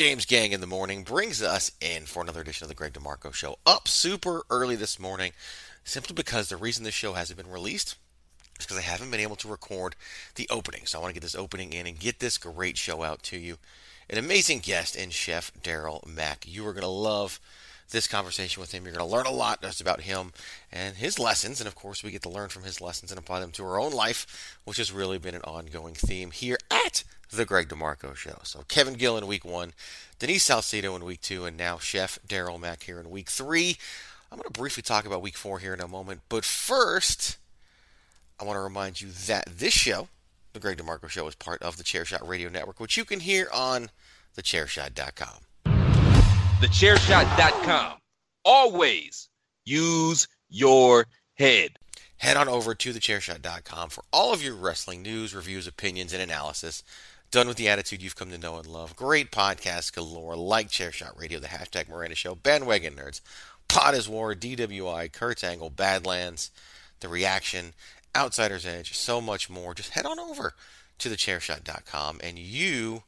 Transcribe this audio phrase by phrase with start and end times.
[0.00, 3.34] James Gang in the morning brings us in for another edition of the Greg DeMarco
[3.34, 3.58] Show.
[3.66, 5.32] Up super early this morning,
[5.84, 7.96] simply because the reason this show hasn't been released
[8.58, 9.96] is because I haven't been able to record
[10.36, 10.86] the opening.
[10.86, 13.36] So I want to get this opening in and get this great show out to
[13.36, 13.58] you.
[14.08, 16.46] An amazing guest in Chef Daryl Mack.
[16.48, 17.38] You are going to love
[17.90, 18.84] this conversation with him.
[18.84, 20.32] You're going to learn a lot just about him
[20.72, 21.60] and his lessons.
[21.60, 23.80] And of course, we get to learn from his lessons and apply them to our
[23.80, 28.38] own life, which has really been an ongoing theme here at the Greg DeMarco Show.
[28.42, 29.72] So Kevin Gill in week one,
[30.18, 33.76] Denise Salcedo in week two, and now Chef Daryl Mack here in week three.
[34.30, 36.20] I'm going to briefly talk about week four here in a moment.
[36.28, 37.36] But first,
[38.38, 40.08] I want to remind you that this show,
[40.52, 43.48] the Greg DeMarco Show, is part of the Chairshot Radio Network, which you can hear
[43.52, 43.90] on
[44.36, 45.49] thechairshot.com.
[46.60, 47.94] Thechairshot.com.
[48.44, 49.30] Always
[49.64, 51.70] use your head.
[52.18, 56.82] Head on over to thechairshot.com for all of your wrestling news, reviews, opinions, and analysis.
[57.30, 58.94] Done with the attitude you've come to know and love.
[58.94, 63.22] Great podcasts galore like Chairshot Radio, the hashtag Miranda Show, Bandwagon Nerds,
[63.66, 66.50] Pod is War, DWI, Kurt's Angle, Badlands,
[67.00, 67.72] The Reaction,
[68.14, 69.72] Outsider's Edge, so much more.
[69.72, 70.52] Just head on over
[70.98, 73.04] to thechairshot.com and you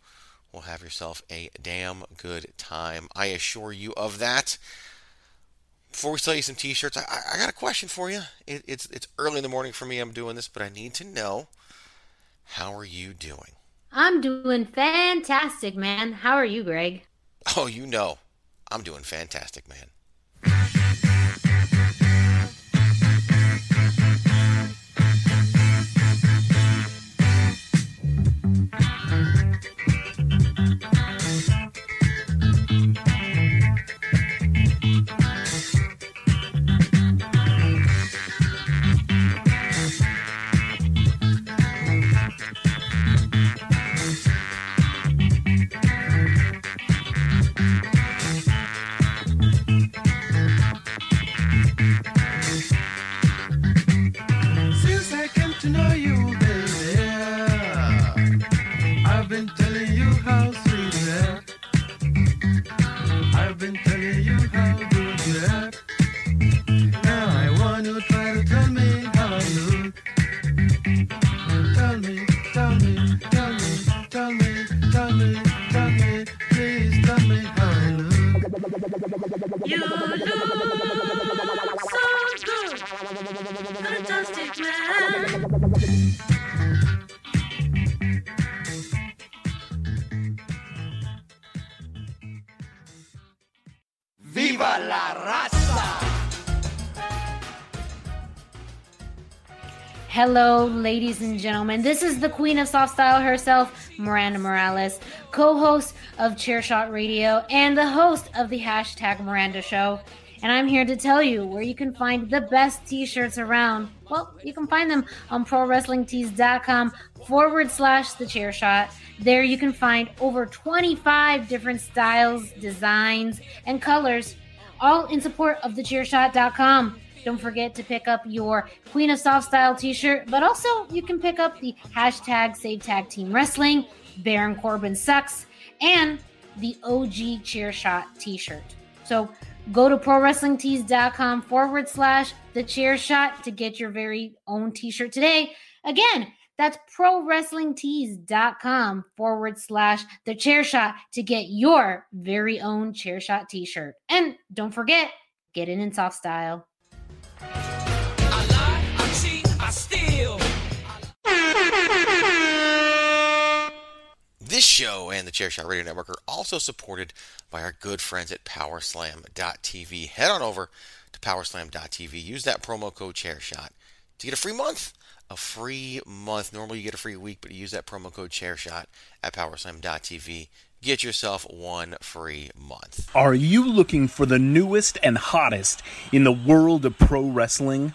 [0.52, 3.08] will have yourself a damn good time.
[3.14, 4.58] I assure you of that.
[5.90, 7.04] Before we sell you some t-shirts, I,
[7.34, 8.22] I got a question for you.
[8.46, 9.99] It, it's it's early in the morning for me.
[9.99, 11.49] I'm doing this, but I need to know
[12.44, 13.56] how are you doing?
[13.93, 16.12] I'm doing fantastic, man.
[16.12, 17.02] How are you, Greg?
[17.56, 18.19] Oh, you know,
[18.70, 19.92] I'm doing fantastic, man.
[79.65, 80.31] You
[100.34, 101.82] Hello, ladies and gentlemen.
[101.82, 104.99] This is the queen of soft style herself, Miranda Morales,
[105.31, 110.00] co host of Chairshot Radio and the host of the hashtag Miranda Show.
[110.43, 113.90] And I'm here to tell you where you can find the best t shirts around.
[114.08, 116.93] Well, you can find them on prowrestlingtees.com
[117.26, 118.88] forward slash the chair shot.
[119.20, 124.37] There you can find over 25 different styles, designs, and colors,
[124.81, 127.01] all in support of thechairshot.com.
[127.24, 131.02] Don't forget to pick up your Queen of Soft Style t shirt, but also you
[131.02, 133.86] can pick up the hashtag Save Tag Team Wrestling,
[134.19, 135.46] Baron Corbin Sucks,
[135.80, 136.19] and
[136.58, 138.62] the OG Chair Shot t shirt.
[139.04, 139.30] So
[139.70, 145.12] go to prowrestlingtees.com forward slash the chair shot to get your very own t shirt
[145.12, 145.52] today.
[145.84, 153.48] Again, that's prowrestlingtees.com forward slash the chair shot to get your very own chair shot
[153.48, 153.94] t shirt.
[154.08, 155.10] And don't forget,
[155.54, 156.66] get it in soft style.
[164.53, 167.15] This show and the Chairshot Radio Network are also supported
[167.50, 170.09] by our good friends at Powerslam.tv.
[170.09, 170.69] Head on over
[171.12, 172.23] to Powerslam.tv.
[172.23, 173.71] Use that promo code Chairshot
[174.19, 174.93] to get a free month.
[175.31, 176.53] A free month.
[176.53, 178.85] Normally you get a free week, but you use that promo code Chairshot
[179.25, 180.49] at Powerslam.tv.
[180.82, 183.08] Get yourself one free month.
[183.14, 185.81] Are you looking for the newest and hottest
[186.11, 187.94] in the world of pro wrestling?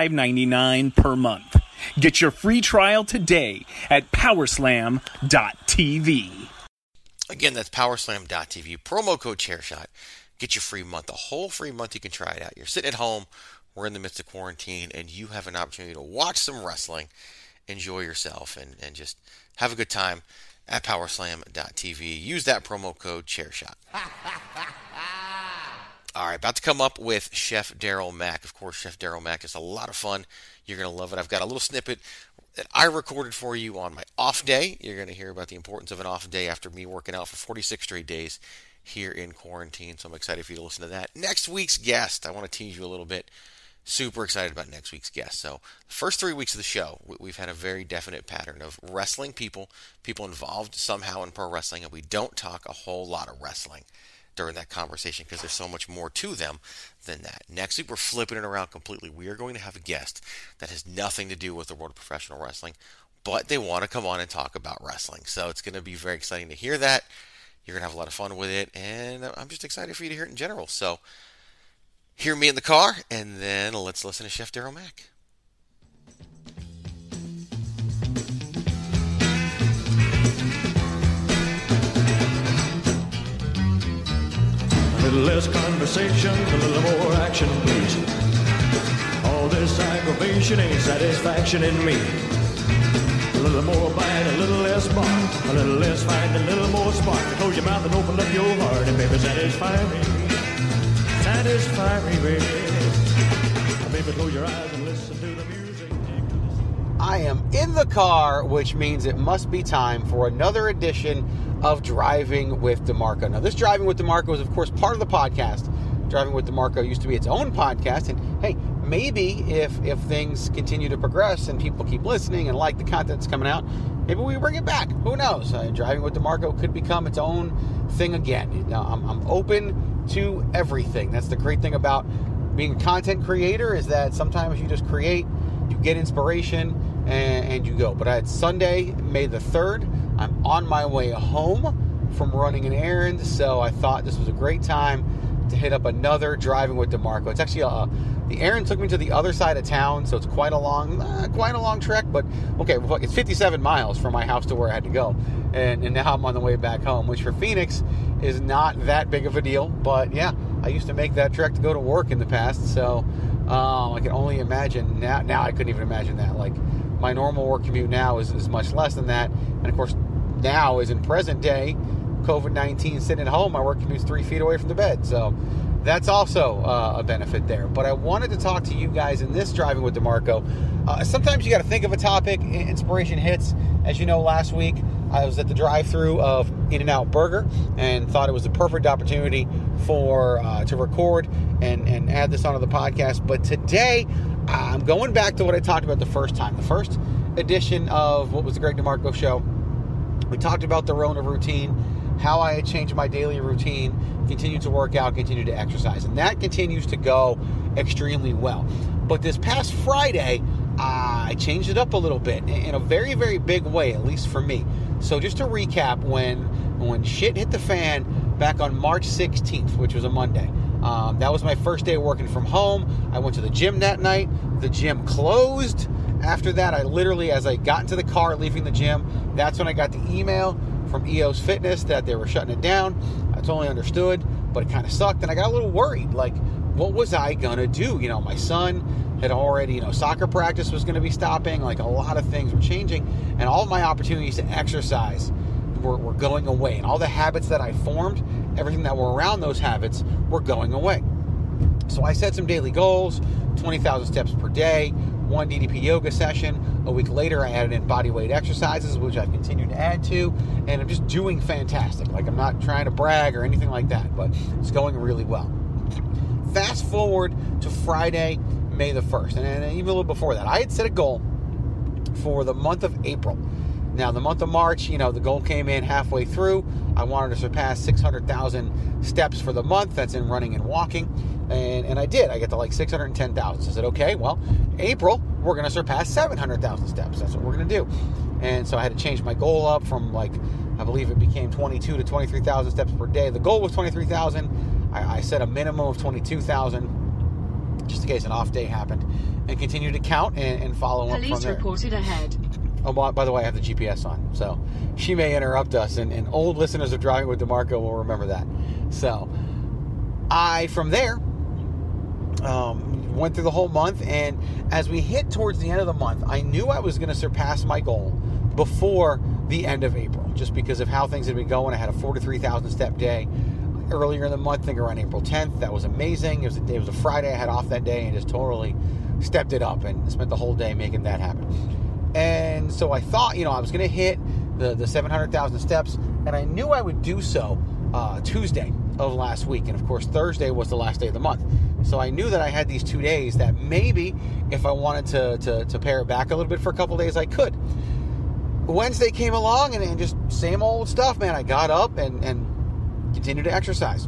[0.09, 1.55] $5.99 per month.
[1.99, 5.01] Get your free trial today at powerslam.tv.
[7.29, 8.83] Again, that's Powerslam.tv.
[8.83, 9.85] Promo code Chairshot.
[10.37, 11.09] Get your free month.
[11.09, 12.53] A whole free month you can try it out.
[12.57, 13.25] You're sitting at home.
[13.73, 17.07] We're in the midst of quarantine, and you have an opportunity to watch some wrestling,
[17.69, 19.17] enjoy yourself, and, and just
[19.57, 20.23] have a good time
[20.67, 22.21] at Powerslam.tv.
[22.21, 23.75] Use that promo code Chairshot.
[26.13, 28.43] All right, about to come up with Chef Daryl Mack.
[28.43, 30.25] Of course, Chef Daryl Mack is a lot of fun.
[30.65, 31.19] You're going to love it.
[31.19, 31.99] I've got a little snippet
[32.55, 34.77] that I recorded for you on my off day.
[34.81, 37.29] You're going to hear about the importance of an off day after me working out
[37.29, 38.41] for 46 straight days
[38.83, 39.97] here in quarantine.
[39.97, 41.11] So I'm excited for you to listen to that.
[41.15, 43.31] Next week's guest, I want to tease you a little bit.
[43.85, 45.39] Super excited about next week's guest.
[45.39, 48.61] So, the first three weeks of the show, we- we've had a very definite pattern
[48.61, 49.71] of wrestling people,
[50.03, 53.85] people involved somehow in pro wrestling, and we don't talk a whole lot of wrestling
[54.35, 56.59] during that conversation because there's so much more to them
[57.05, 57.43] than that.
[57.49, 59.09] Next week, we're flipping it around completely.
[59.09, 60.23] We are going to have a guest
[60.59, 62.73] that has nothing to do with the world of professional wrestling,
[63.23, 65.23] but they want to come on and talk about wrestling.
[65.25, 67.03] So it's going to be very exciting to hear that.
[67.65, 70.03] You're going to have a lot of fun with it, and I'm just excited for
[70.03, 70.67] you to hear it in general.
[70.67, 70.99] So
[72.15, 75.10] hear me in the car, and then let's listen to Chef Daryl Mack.
[85.01, 87.95] A little less conversation, a little more action, please.
[89.25, 91.97] All this aggravation ain't satisfaction in me.
[93.33, 96.93] A little more bite, a little less bark, a little less fight, a little more
[96.93, 97.19] spark.
[97.39, 100.01] Close your mouth and open up your heart, and baby, satisfy me.
[101.23, 102.45] Satisfy me, baby.
[103.91, 105.60] Baby, close your eyes and listen to the music.
[107.01, 111.27] I am in the car, which means it must be time for another edition
[111.63, 113.31] of Driving with DeMarco.
[113.31, 115.67] Now, this Driving with DeMarco is, of course, part of the podcast.
[116.11, 120.49] Driving with DeMarco used to be its own podcast, and hey, maybe if if things
[120.49, 123.65] continue to progress and people keep listening and like the content that's coming out,
[124.05, 124.91] maybe we bring it back.
[125.03, 125.55] Who knows?
[125.55, 127.57] Uh, Driving with DeMarco could become its own
[127.93, 128.67] thing again.
[128.69, 131.09] Now, I'm, I'm open to everything.
[131.09, 132.05] That's the great thing about
[132.55, 135.25] being a content creator is that sometimes you just create,
[135.69, 137.93] you get inspiration, and, and you go.
[137.93, 139.87] But it's Sunday, May the 3rd.
[140.17, 144.33] I'm on my way home from running an errand, so I thought this was a
[144.33, 145.05] great time
[145.49, 147.27] to hit up another driving with DeMarco.
[147.27, 147.87] It's actually a,
[148.27, 151.01] the errand took me to the other side of town, so it's quite a long,
[151.01, 152.05] uh, quite a long trek.
[152.11, 152.25] But
[152.59, 155.15] okay, it's 57 miles from my house to where I had to go,
[155.53, 157.83] and, and now I'm on the way back home, which for Phoenix
[158.21, 159.69] is not that big of a deal.
[159.69, 162.73] But yeah, I used to make that trek to go to work in the past,
[162.73, 162.99] so
[163.47, 165.21] um, I can only imagine now.
[165.21, 166.37] Now I couldn't even imagine that.
[166.37, 166.53] Like
[167.01, 169.95] my normal work commute now is, is much less than that, and of course
[170.41, 171.75] now is in present day
[172.23, 175.05] COVID 19 sitting at home, my work commute's three feet away from the bed.
[175.05, 175.35] So
[175.83, 177.67] that's also uh, a benefit there.
[177.67, 180.87] But I wanted to talk to you guys in this Driving with DeMarco.
[180.87, 183.55] Uh, sometimes you got to think of a topic, inspiration hits.
[183.83, 184.75] As you know, last week
[185.11, 188.43] I was at the drive through of In N Out Burger and thought it was
[188.43, 189.47] the perfect opportunity
[189.85, 191.27] for uh, to record
[191.61, 193.25] and, and add this onto the podcast.
[193.25, 194.05] But today
[194.51, 196.55] I'm going back to what I talked about the first time.
[196.55, 196.99] The first
[197.37, 199.43] edition of what was the Greg DeMarco show.
[200.29, 201.75] We talked about the Rona routine
[202.21, 203.91] how I had changed my daily routine,
[204.27, 206.05] continue to work out, continue to exercise.
[206.05, 207.39] And that continues to go
[207.75, 208.63] extremely well.
[209.07, 210.41] But this past Friday,
[210.79, 214.05] uh, I changed it up a little bit in a very, very big way, at
[214.05, 214.65] least for me.
[214.99, 216.43] So just to recap, when
[216.79, 218.05] when shit hit the fan
[218.39, 220.49] back on March 16th, which was a Monday,
[220.83, 223.11] um, that was my first day working from home.
[223.13, 224.29] I went to the gym that night.
[224.61, 225.87] The gym closed.
[226.23, 229.67] After that, I literally, as I got into the car leaving the gym, that's when
[229.67, 230.59] I got the email
[230.89, 232.99] from EOS Fitness that they were shutting it down.
[233.33, 234.23] I totally understood,
[234.53, 236.13] but it kind of sucked, and I got a little worried.
[236.13, 236.35] Like,
[236.75, 237.99] what was I gonna do?
[238.01, 241.61] You know, my son had already, you know, soccer practice was gonna be stopping.
[241.61, 243.07] Like, a lot of things were changing,
[243.39, 245.31] and all my opportunities to exercise
[245.81, 248.23] were, were going away, and all the habits that I formed,
[248.57, 251.03] everything that were around those habits, were going away.
[251.87, 253.21] So I set some daily goals
[253.57, 254.89] 20,000 steps per day,
[255.27, 256.83] one DDP yoga session.
[256.85, 260.33] A week later, I added in body weight exercises, which I've continued to add to,
[260.67, 262.07] and I'm just doing fantastic.
[262.11, 265.51] Like, I'm not trying to brag or anything like that, but it's going really well.
[266.53, 268.39] Fast forward to Friday,
[268.71, 271.21] May the 1st, and even a little before that, I had set a goal
[272.15, 273.37] for the month of April.
[274.01, 276.65] Now, the month of March, you know, the goal came in halfway through.
[276.97, 279.95] I wanted to surpass 600,000 steps for the month.
[279.95, 281.05] That's in running and walking.
[281.51, 282.31] And, and I did.
[282.31, 283.61] I get to like 610,000.
[283.61, 284.39] So I said, okay, well,
[284.79, 287.19] April, we're going to surpass 700,000 steps.
[287.19, 287.87] That's what we're going to do.
[288.41, 290.31] And so I had to change my goal up from like,
[290.79, 293.29] I believe it became 22 to 23,000 steps per day.
[293.29, 294.89] The goal was 23,000.
[294.93, 299.05] I, I set a minimum of 22,000 just in case an off day happened
[299.47, 302.35] and continue to count and, and follow up from Police reported ahead.
[302.83, 304.59] Oh, by, the way, I have the GPS on, so
[304.95, 308.45] she may interrupt us, and, and old listeners of Driving with DeMarco will remember that.
[308.89, 309.29] So,
[310.31, 311.19] I from there
[312.43, 314.39] um, went through the whole month, and
[314.71, 317.15] as we hit towards the end of the month, I knew I was going to
[317.15, 318.09] surpass my goal
[318.55, 321.73] before the end of April, just because of how things had been going.
[321.73, 323.27] I had a 43,000 step day
[323.91, 325.59] earlier in the month, I think around April 10th.
[325.59, 326.43] That was amazing.
[326.43, 327.31] It was a it was a Friday.
[327.31, 328.75] I had off that day and just totally
[329.19, 331.45] stepped it up and spent the whole day making that happen.
[332.15, 334.19] And so I thought, you know, I was going to hit
[334.57, 337.61] the, the 700,000 steps, and I knew I would do so
[337.93, 339.67] uh, Tuesday of last week.
[339.67, 341.43] And of course, Thursday was the last day of the month.
[341.83, 344.13] So I knew that I had these two days that maybe
[344.51, 346.95] if I wanted to, to, to pare it back a little bit for a couple
[346.97, 347.55] days, I could.
[348.67, 351.35] Wednesday came along and, and just same old stuff, man.
[351.35, 352.45] I got up and, and
[353.13, 354.07] continued to exercise.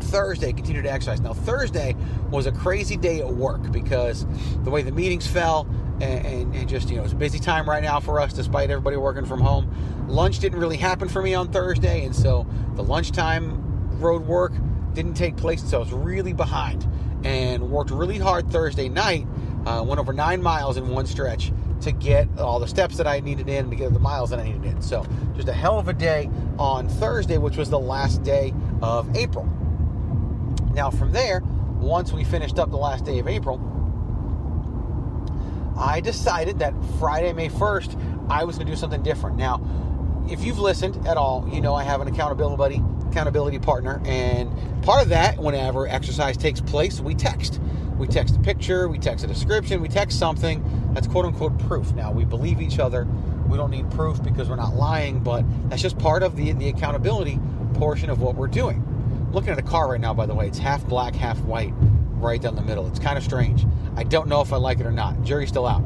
[0.00, 1.20] Thursday, continued to exercise.
[1.20, 1.96] Now, Thursday
[2.30, 4.26] was a crazy day at work because
[4.62, 5.66] the way the meetings fell,
[6.00, 8.70] and, and, and just, you know, it's a busy time right now for us despite
[8.70, 10.06] everybody working from home.
[10.08, 14.52] Lunch didn't really happen for me on Thursday, and so the lunchtime road work
[14.92, 16.86] didn't take place, so I was really behind
[17.24, 19.26] and worked really hard Thursday night.
[19.66, 23.20] Uh, went over nine miles in one stretch to get all the steps that I
[23.20, 24.82] needed in to get the miles that I needed in.
[24.82, 29.16] So just a hell of a day on Thursday, which was the last day of
[29.16, 29.46] April.
[30.74, 31.40] Now from there,
[31.78, 33.58] once we finished up the last day of April,
[35.76, 39.36] I decided that Friday, May 1st, I was going to do something different.
[39.36, 39.60] Now,
[40.28, 44.50] if you've listened at all, you know I have an accountability buddy, accountability partner, and
[44.82, 47.60] part of that, whenever exercise takes place, we text.
[47.98, 50.64] We text a picture, we text a description, we text something
[50.94, 51.92] that's quote unquote proof.
[51.92, 53.06] Now, we believe each other.
[53.46, 56.68] We don't need proof because we're not lying, but that's just part of the, the
[56.70, 57.38] accountability
[57.74, 58.82] portion of what we're doing.
[59.32, 60.46] Looking at a car right now, by the way.
[60.48, 61.72] It's half black, half white,
[62.14, 62.86] right down the middle.
[62.88, 63.64] It's kind of strange.
[63.96, 65.22] I don't know if I like it or not.
[65.22, 65.82] Jury's still out.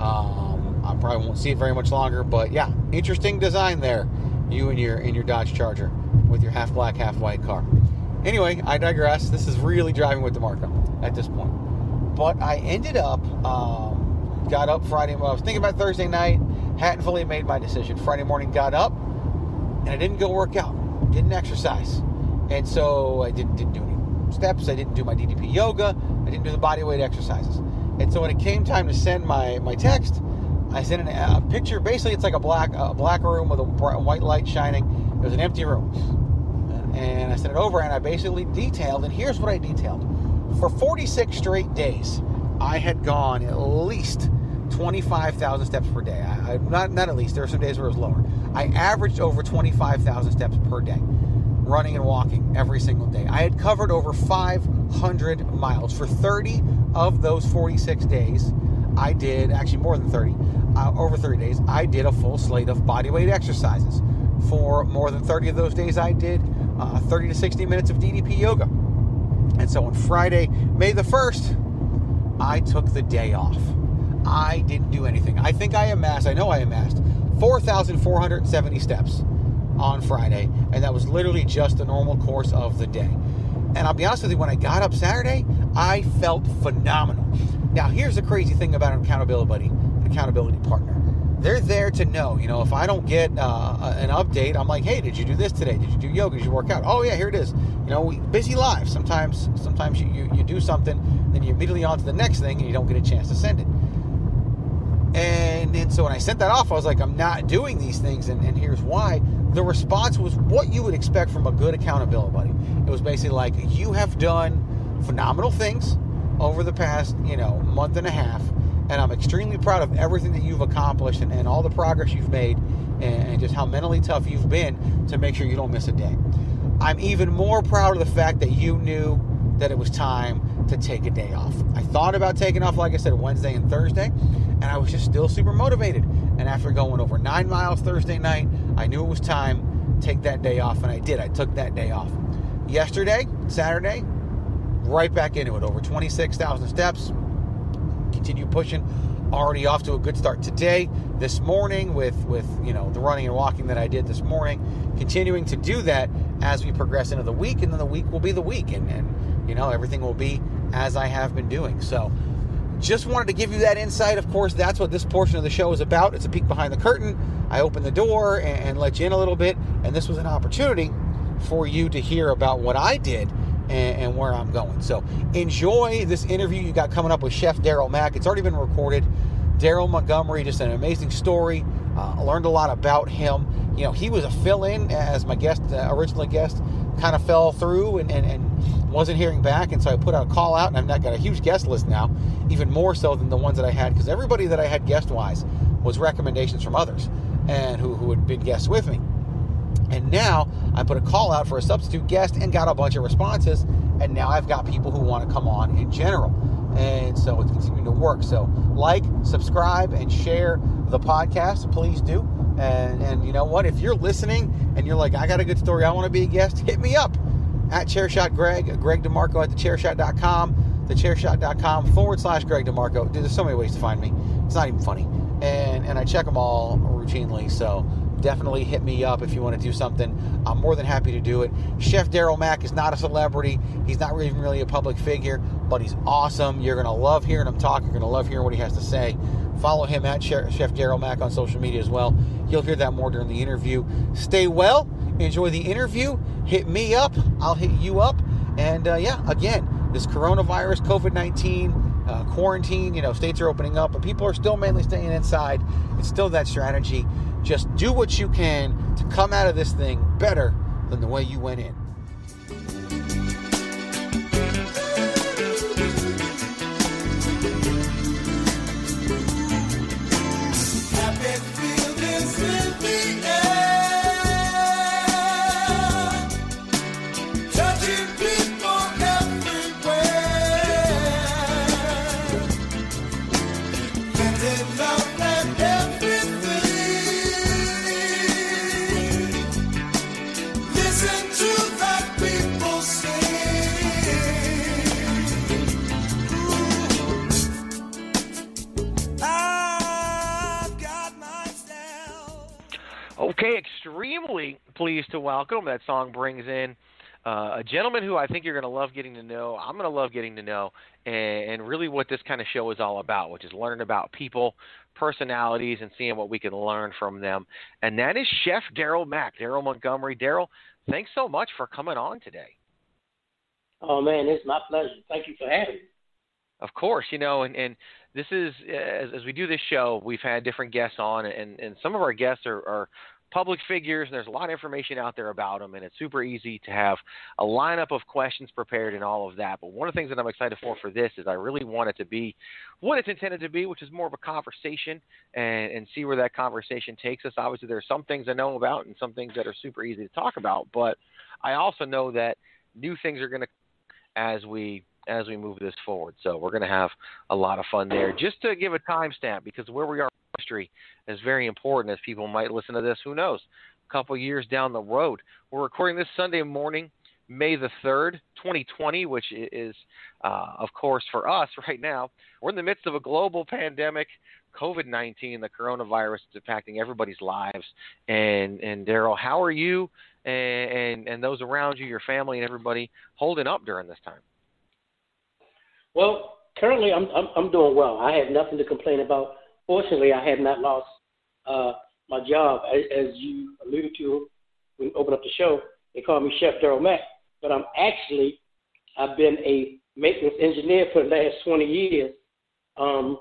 [0.00, 4.08] Um, I probably won't see it very much longer, but yeah, interesting design there.
[4.48, 5.90] You and your in your Dodge Charger
[6.28, 7.64] with your half black, half white car.
[8.24, 9.30] Anyway, I digress.
[9.30, 11.50] This is really driving with DeMarco at this point.
[12.16, 15.14] But I ended up, um, got up Friday.
[15.14, 16.40] Well, I was thinking about Thursday night.
[16.78, 17.96] Hadn't fully made my decision.
[17.96, 20.74] Friday morning, got up, and I didn't go work out,
[21.12, 21.98] didn't exercise,
[22.50, 23.94] and so I didn't didn't do any
[24.32, 24.68] steps.
[24.68, 25.96] I didn't do my DDP yoga.
[26.26, 27.56] I didn't do the body weight exercises.
[28.00, 30.22] And so when it came time to send my my text,
[30.72, 31.80] I sent a picture.
[31.80, 34.84] Basically, it's like a black a black room with a white light shining.
[35.20, 35.92] It was an empty room,
[36.94, 39.04] and I sent it over, and I basically detailed.
[39.04, 40.02] And here's what I detailed:
[40.58, 42.22] for 46 straight days,
[42.60, 44.30] I had gone at least
[44.70, 46.22] 25,000 steps per day.
[46.22, 47.34] I, I, not not at least.
[47.34, 48.24] There were some days where it was lower.
[48.54, 51.00] I averaged over 25,000 steps per day,
[51.70, 53.26] running and walking every single day.
[53.26, 56.62] I had covered over 500 miles for 30
[56.94, 58.52] of those 46 days.
[58.96, 60.34] I did actually more than 30.
[60.76, 64.02] Uh, over 30 days, I did a full slate of bodyweight exercises.
[64.48, 66.40] For more than 30 of those days, I did
[66.78, 68.64] uh, 30 to 60 minutes of DDP yoga.
[69.58, 73.60] And so on Friday, May the 1st, I took the day off.
[74.26, 75.38] I didn't do anything.
[75.38, 77.02] I think I amassed, I know I amassed
[77.38, 79.22] 4,470 steps
[79.80, 83.10] on Friday, and that was literally just the normal course of the day.
[83.74, 85.44] And I'll be honest with you, when I got up Saturday,
[85.74, 87.24] I felt phenomenal.
[87.72, 90.96] Now, here's the crazy thing about an accountability buddy, an accountability partner.
[91.38, 94.84] They're there to know, you know, if I don't get uh, an update, I'm like,
[94.84, 95.78] hey, did you do this today?
[95.78, 96.36] Did you do yoga?
[96.36, 96.82] Did you work out?
[96.84, 97.52] Oh yeah, here it is.
[97.84, 98.92] You know, busy lives.
[98.92, 101.00] Sometimes, sometimes you, you, you do something,
[101.32, 103.34] then you immediately on to the next thing, and you don't get a chance to
[103.34, 103.66] send it.
[105.14, 107.98] And, and so when I sent that off, I was like, I'm not doing these
[107.98, 109.22] things, and, and here's why.
[109.52, 112.50] The response was what you would expect from a good accountability buddy.
[112.86, 115.96] It was basically like, you have done phenomenal things
[116.38, 118.40] over the past, you know, month and a half,
[118.88, 122.30] and I'm extremely proud of everything that you've accomplished and, and all the progress you've
[122.30, 125.88] made, and, and just how mentally tough you've been to make sure you don't miss
[125.88, 126.16] a day.
[126.80, 129.20] I'm even more proud of the fact that you knew
[129.58, 131.54] that it was time to take a day off.
[131.74, 135.04] I thought about taking off, like I said, Wednesday and Thursday, and I was just
[135.04, 136.04] still super motivated.
[136.40, 138.48] And after going over nine miles Thursday night,
[138.78, 141.20] I knew it was time to take that day off, and I did.
[141.20, 142.10] I took that day off.
[142.66, 144.02] Yesterday, Saturday,
[144.84, 145.62] right back into it.
[145.62, 147.08] Over 26,000 steps.
[148.10, 148.82] Continue pushing.
[149.34, 150.88] Already off to a good start today.
[151.18, 154.94] This morning with with you know the running and walking that I did this morning.
[154.96, 156.08] Continuing to do that
[156.40, 158.88] as we progress into the week, and then the week will be the week, and,
[158.88, 160.40] and you know everything will be
[160.72, 161.82] as I have been doing.
[161.82, 162.10] So
[162.80, 164.18] just wanted to give you that insight.
[164.18, 166.14] Of course, that's what this portion of the show is about.
[166.14, 167.18] It's a peek behind the curtain.
[167.50, 170.18] I open the door and, and let you in a little bit, and this was
[170.18, 170.90] an opportunity
[171.48, 173.30] for you to hear about what I did
[173.68, 174.82] and, where I'm going.
[174.82, 178.16] So enjoy this interview you got coming up with Chef Daryl Mack.
[178.16, 179.04] It's already been recorded.
[179.58, 181.64] Daryl Montgomery, just an amazing story.
[181.96, 183.46] Uh, learned a lot about him.
[183.76, 186.62] You know, he was a fill-in as my guest, uh, original guest,
[187.00, 190.26] kind of fell through and, and, and wasn't hearing back, and so I put out
[190.26, 192.10] a call out, and I've not got a huge guest list now,
[192.50, 195.44] even more so than the ones that I had, because everybody that I had guest-wise
[195.82, 197.08] was recommendations from others
[197.48, 199.00] and who, who had been guests with me.
[199.90, 202.96] And now I put a call out for a substitute guest and got a bunch
[202.96, 203.62] of responses.
[204.00, 206.30] And now I've got people who want to come on in general.
[206.76, 208.22] And so it's continuing to work.
[208.22, 211.72] So like, subscribe, and share the podcast.
[211.72, 212.20] Please do.
[212.60, 213.64] And, and you know what?
[213.64, 216.24] If you're listening and you're like, I got a good story, I want to be
[216.24, 217.16] a guest, hit me up
[217.72, 223.10] at Chairshot Greg, Greg DeMarco at thechairshot.com, thechairshot.com forward slash Greg DeMarco.
[223.10, 224.12] Dude, there's so many ways to find me.
[224.44, 225.04] It's not even funny.
[225.40, 227.50] And, and I check them all routinely.
[227.50, 227.80] So
[228.20, 230.42] definitely hit me up if you want to do something.
[230.44, 231.50] I'm more than happy to do it.
[231.78, 233.58] Chef Daryl Mack is not a celebrity.
[233.86, 236.60] He's not even really a public figure, but he's awesome.
[236.60, 237.80] You're going to love hearing him talk.
[237.82, 239.16] You're going to love hearing what he has to say.
[239.60, 242.16] Follow him at Chef Daryl Mack on social media as well.
[242.48, 243.84] You'll hear that more during the interview.
[244.14, 244.88] Stay well.
[245.18, 246.18] Enjoy the interview.
[246.46, 247.12] Hit me up.
[247.40, 248.20] I'll hit you up.
[248.56, 251.72] And uh, yeah, again, this coronavirus, COVID 19,
[252.08, 255.60] uh, quarantine, you know, states are opening up, but people are still mainly staying inside.
[255.98, 257.06] It's still that strategy.
[257.42, 260.54] Just do what you can to come out of this thing better
[260.88, 261.79] than the way you went in.
[304.10, 305.64] Extremely pleased to welcome.
[305.64, 306.74] That song brings in
[307.24, 309.56] uh, a gentleman who I think you're going to love getting to know.
[309.56, 310.70] I'm going to love getting to know,
[311.06, 314.10] and, and really what this kind of show is all about, which is learning about
[314.12, 314.54] people,
[314.96, 317.46] personalities, and seeing what we can learn from them.
[317.82, 320.16] And that is Chef Daryl Mack, Daryl Montgomery.
[320.16, 320.48] Daryl,
[320.88, 322.48] thanks so much for coming on today.
[323.82, 324.88] Oh man, it's my pleasure.
[325.08, 325.80] Thank you for having me.
[326.60, 327.76] Of course, you know, and, and
[328.14, 331.76] this is as, as we do this show, we've had different guests on, and, and
[331.82, 332.88] some of our guests are, are
[333.30, 336.22] public figures, and there's a lot of information out there about them, and it's super
[336.22, 336.98] easy to have
[337.38, 339.60] a lineup of questions prepared and all of that.
[339.60, 341.88] But one of the things that I'm excited for for this is I really want
[341.88, 342.34] it to be
[342.80, 345.00] what it's intended to be, which is more of a conversation,
[345.34, 347.32] and, and see where that conversation takes us.
[347.36, 350.06] Obviously, there are some things I know about and some things that are super easy
[350.06, 350.98] to talk about, but
[351.42, 352.36] I also know that
[352.74, 353.48] new things are going to
[354.16, 356.14] as we as we move this forward.
[356.22, 356.90] So we're going to have
[357.30, 358.12] a lot of fun there.
[358.16, 360.70] Just to give a timestamp, because where we are in history
[361.08, 362.98] is very important as people might listen to this.
[363.04, 363.40] Who knows?
[363.88, 365.20] A couple years down the road.
[365.50, 366.90] We're recording this Sunday morning,
[367.28, 369.74] May the 3rd, 2020, which is,
[370.24, 374.06] uh, of course, for us right now, we're in the midst of a global pandemic.
[374.60, 377.64] COVID 19, the coronavirus is impacting everybody's lives.
[378.08, 379.88] And, and Daryl, how are you
[380.24, 384.18] and, and, and those around you, your family, and everybody holding up during this time?
[385.94, 387.98] Well, currently I'm, I'm I'm doing well.
[387.98, 389.36] I have nothing to complain about.
[389.66, 390.86] Fortunately, I have not lost
[391.46, 391.72] uh,
[392.08, 394.28] my job, as, as you alluded to
[394.76, 395.60] when we opened up the show.
[395.94, 397.00] They call me Chef Daryl Mack,
[397.42, 398.40] but I'm actually
[398.96, 402.12] I've been a maintenance engineer for the last 20 years,
[402.76, 403.18] um,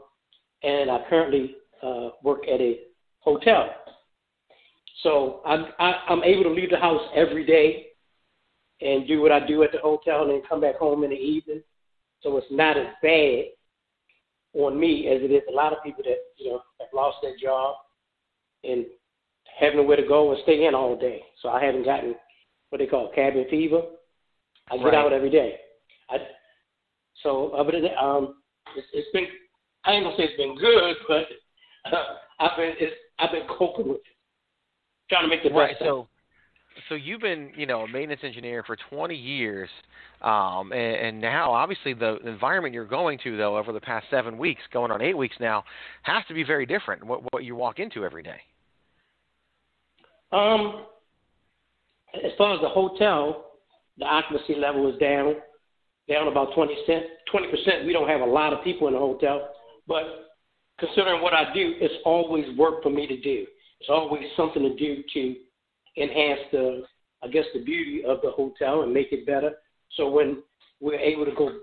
[0.63, 2.81] and I currently uh, work at a
[3.19, 3.69] hotel.
[5.01, 7.87] So I'm I, I'm able to leave the house every day
[8.81, 11.15] and do what I do at the hotel, and then come back home in the
[11.15, 11.63] evening
[12.21, 13.45] so it's not as bad
[14.53, 17.35] on me as it is a lot of people that you know have lost their
[17.41, 17.75] job
[18.63, 18.85] and
[19.59, 21.21] having nowhere to go and stay in all day.
[21.41, 22.15] So I haven't gotten
[22.69, 23.81] what they call cabin fever.
[24.71, 24.93] I get Right.
[24.95, 25.59] out every day.
[26.09, 26.17] I
[27.23, 28.35] so other than that, um,
[28.75, 29.27] it's, it's been
[29.85, 31.25] I ain't gonna say it's been good, but
[31.93, 34.03] uh, I've been it's, I've been coping with it,
[35.09, 35.81] trying to make the best.
[35.81, 35.89] of it.
[35.89, 36.07] So,
[36.87, 39.69] so you've been, you know, a maintenance engineer for 20 years,
[40.21, 44.37] um, and, and now obviously the environment you're going to, though, over the past seven
[44.37, 45.63] weeks, going on eight weeks now,
[46.03, 47.03] has to be very different.
[47.03, 48.39] What what you walk into every day.
[50.31, 50.85] Um,
[52.13, 53.45] as far as the hotel,
[53.97, 55.35] the occupancy level is down,
[56.07, 57.05] down about 20 percent.
[57.31, 57.85] 20 percent.
[57.85, 59.49] We don't have a lot of people in the hotel,
[59.87, 60.29] but
[60.79, 63.45] considering what I do, it's always work for me to do.
[63.79, 65.35] It's always something to do to
[65.97, 66.83] enhance the,
[67.23, 69.53] I guess, the beauty of the hotel and make it better.
[69.95, 70.43] So when
[70.79, 71.59] we're able to go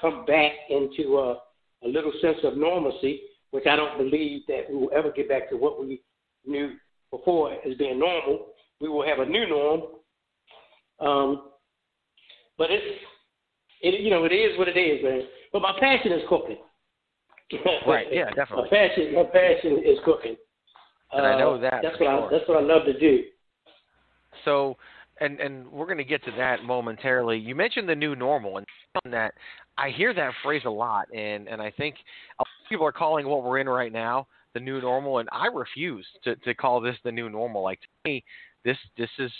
[0.00, 1.38] come back into a,
[1.84, 5.48] a little sense of normalcy, which I don't believe that we will ever get back
[5.50, 6.02] to what we
[6.46, 6.72] knew
[7.10, 8.46] before as being normal.
[8.80, 9.82] We will have a new norm.
[11.00, 11.50] Um,
[12.58, 13.00] but it's,
[13.80, 15.22] it, you know, it is what it is, man.
[15.52, 16.58] But my passion is cooking.
[17.86, 18.64] Right, yeah, Definitely.
[18.64, 20.34] My passion, my passion is cooking.
[21.12, 22.26] And I know Uh, that That's what sure.
[22.26, 23.24] I, that's what I love to do.
[24.44, 24.76] So,
[25.20, 27.38] and and we're going to get to that momentarily.
[27.38, 28.66] You mentioned the new normal, and
[29.12, 29.34] that
[29.78, 31.96] I hear that phrase a lot, and and I think
[32.38, 35.28] a lot of people are calling what we're in right now the new normal, and
[35.32, 37.62] I refuse to to call this the new normal.
[37.62, 38.24] Like to me,
[38.64, 39.30] this this is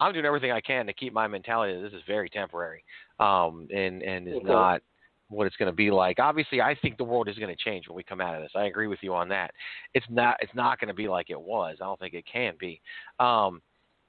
[0.00, 2.82] I'm doing everything I can to keep my mentality that this is very temporary,
[3.20, 4.48] um, and and is Okay.
[4.48, 4.80] not
[5.28, 6.18] what it's going to be like.
[6.18, 8.52] Obviously, I think the world is going to change when we come out of this.
[8.54, 9.52] I agree with you on that.
[9.94, 11.76] It's not it's not going to be like it was.
[11.80, 12.80] I don't think it can be.
[13.20, 13.62] Um,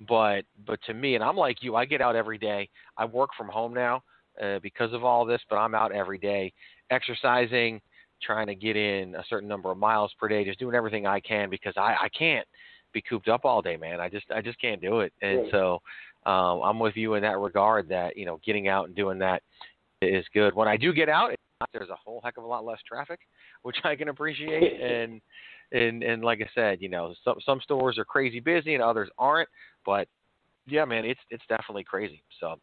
[0.07, 2.69] but but to me, and I'm like you, I get out every day.
[2.97, 4.03] I work from home now
[4.41, 6.53] uh, because of all this, but I'm out every day,
[6.89, 7.81] exercising,
[8.21, 11.19] trying to get in a certain number of miles per day, just doing everything I
[11.19, 12.47] can because I I can't
[12.93, 13.99] be cooped up all day, man.
[13.99, 15.81] I just I just can't do it, and so
[16.25, 17.89] um, I'm with you in that regard.
[17.89, 19.41] That you know, getting out and doing that
[20.01, 20.53] is good.
[20.53, 21.31] When I do get out,
[21.71, 23.19] there's a whole heck of a lot less traffic,
[23.63, 24.81] which I can appreciate.
[24.81, 25.21] and
[25.73, 29.09] and and like I said, you know, some some stores are crazy busy and others
[29.17, 29.49] aren't.
[29.85, 30.07] But
[30.67, 32.23] yeah, man, it's it's definitely crazy.
[32.39, 32.55] So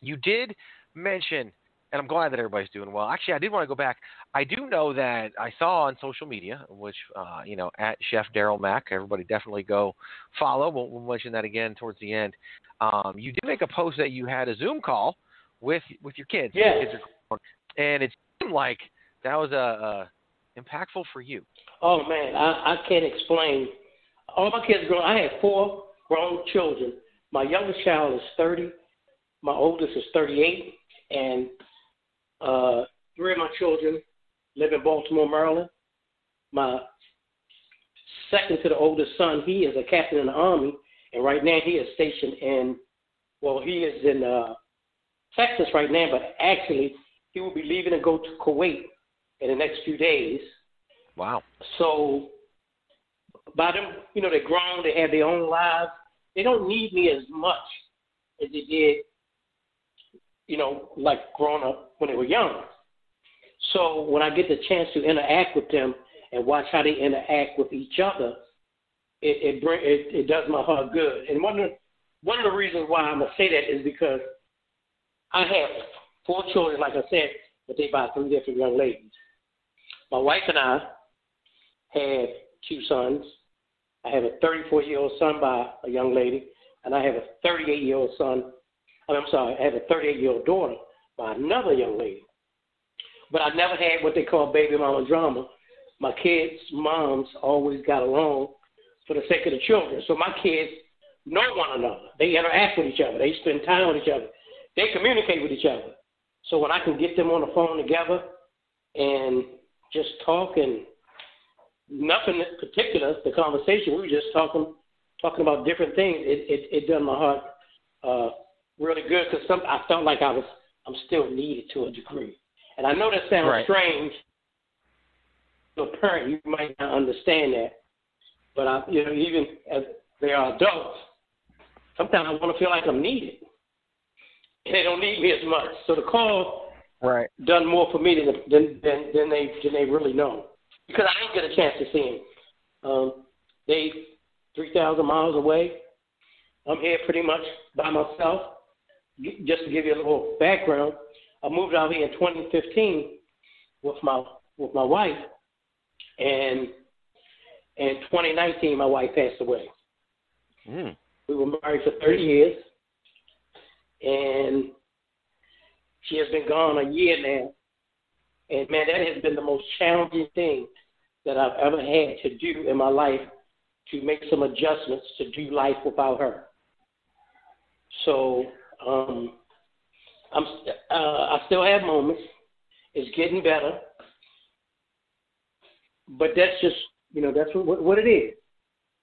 [0.00, 0.54] you did
[0.94, 1.52] mention,
[1.92, 3.08] and I'm glad that everybody's doing well.
[3.08, 3.98] Actually, I did want to go back.
[4.34, 8.26] I do know that I saw on social media, which uh, you know, at Chef
[8.34, 8.86] Daryl Mack.
[8.90, 9.94] Everybody definitely go
[10.38, 10.68] follow.
[10.68, 12.34] We'll, we'll mention that again towards the end.
[12.80, 15.16] Um, you did make a post that you had a Zoom call
[15.60, 16.52] with with your kids.
[16.54, 16.76] Yes.
[16.80, 17.38] Your kids are
[17.76, 18.78] and it seemed like
[19.22, 20.10] that was a, a
[20.60, 21.42] impactful for you.
[21.82, 23.68] Oh man, I, I can't explain.
[24.36, 25.02] All my kids grown.
[25.02, 26.94] I have four grown children.
[27.32, 28.70] My youngest child is 30.
[29.42, 30.74] My oldest is 38,
[31.10, 31.48] and
[32.40, 32.82] uh,
[33.16, 34.00] three of my children
[34.56, 35.68] live in Baltimore, Maryland.
[36.52, 36.80] My
[38.30, 40.74] second to the oldest son, he is a captain in the army,
[41.12, 42.76] and right now he is stationed in
[43.40, 44.54] Well, he is in uh,
[45.36, 46.94] Texas right now, but actually
[47.32, 48.82] he will be leaving to go to Kuwait
[49.40, 50.40] in the next few days.
[51.16, 51.42] Wow.
[51.78, 52.28] So
[53.56, 55.90] by them, you know, they're grown, they have their own lives.
[56.36, 57.56] They don't need me as much
[58.42, 58.96] as they did,
[60.46, 62.62] you know, like growing up when they were young.
[63.72, 65.94] So when I get the chance to interact with them
[66.32, 68.34] and watch how they interact with each other,
[69.22, 71.28] it it bring it, it does my heart good.
[71.28, 71.76] And one of the,
[72.22, 74.20] one of the reasons why I'm gonna say that is because
[75.32, 75.70] I have
[76.26, 77.30] four children, like I said,
[77.66, 79.10] but they by three different young ladies.
[80.10, 80.80] My wife and I
[81.90, 82.28] have
[82.68, 83.24] two sons.
[84.04, 86.48] I have a 34 year old son by a young lady,
[86.84, 88.52] and I have a 38 year old son.
[89.08, 90.74] I'm sorry, I have a 38 year old daughter
[91.18, 92.22] by another young lady.
[93.32, 95.48] But I never had what they call baby mama drama.
[96.00, 98.48] My kids' moms always got along
[99.06, 100.02] for the sake of the children.
[100.06, 100.70] So my kids
[101.26, 102.08] know one another.
[102.18, 103.18] They interact with each other.
[103.18, 104.26] They spend time with each other.
[104.76, 105.92] They communicate with each other.
[106.48, 108.22] So when I can get them on the phone together
[108.94, 109.44] and
[109.92, 110.80] just talk and
[111.90, 114.74] nothing in particular, the conversation, we were just talking
[115.20, 116.18] talking about different things.
[116.20, 117.42] It it, it done my heart
[118.02, 118.30] uh,
[118.78, 120.44] really good because some I felt like I was
[120.86, 122.36] I'm still needed to a degree.
[122.78, 123.64] And I know that sounds Right.
[123.64, 124.12] strange
[125.76, 127.82] to a parent, you might not understand that.
[128.56, 129.82] But I you know, even as
[130.20, 130.98] they are adults,
[131.96, 133.34] sometimes I want to feel like I'm needed.
[134.66, 135.70] And they don't need me as much.
[135.86, 136.69] So the call
[137.02, 137.28] Right.
[137.46, 140.46] done more for me than than than, than they than they really know.
[140.86, 142.20] Because I didn't get a chance to see
[142.82, 142.90] them.
[142.90, 143.12] Um,
[143.66, 143.90] they
[144.54, 145.72] three thousand miles away.
[146.68, 147.40] I'm here pretty much
[147.74, 148.42] by myself.
[149.20, 150.92] G- Just to give you a little background,
[151.42, 153.12] I moved out here in 2015
[153.82, 154.22] with my
[154.58, 155.16] with my wife,
[156.18, 156.68] and
[157.78, 159.64] in 2019 my wife passed away.
[160.68, 160.96] Mm.
[161.28, 162.56] We were married for 30 years,
[164.02, 164.72] and
[166.10, 167.52] she has been gone a year now.
[168.50, 170.66] And man, that has been the most challenging thing
[171.24, 173.20] that I've ever had to do in my life
[173.90, 176.44] to make some adjustments to do life without her.
[178.04, 178.46] So
[178.86, 179.32] um,
[180.32, 180.44] I'm
[180.90, 182.22] uh, I still have moments.
[182.94, 183.78] It's getting better,
[186.08, 186.76] but that's just
[187.12, 188.34] you know that's what what it is.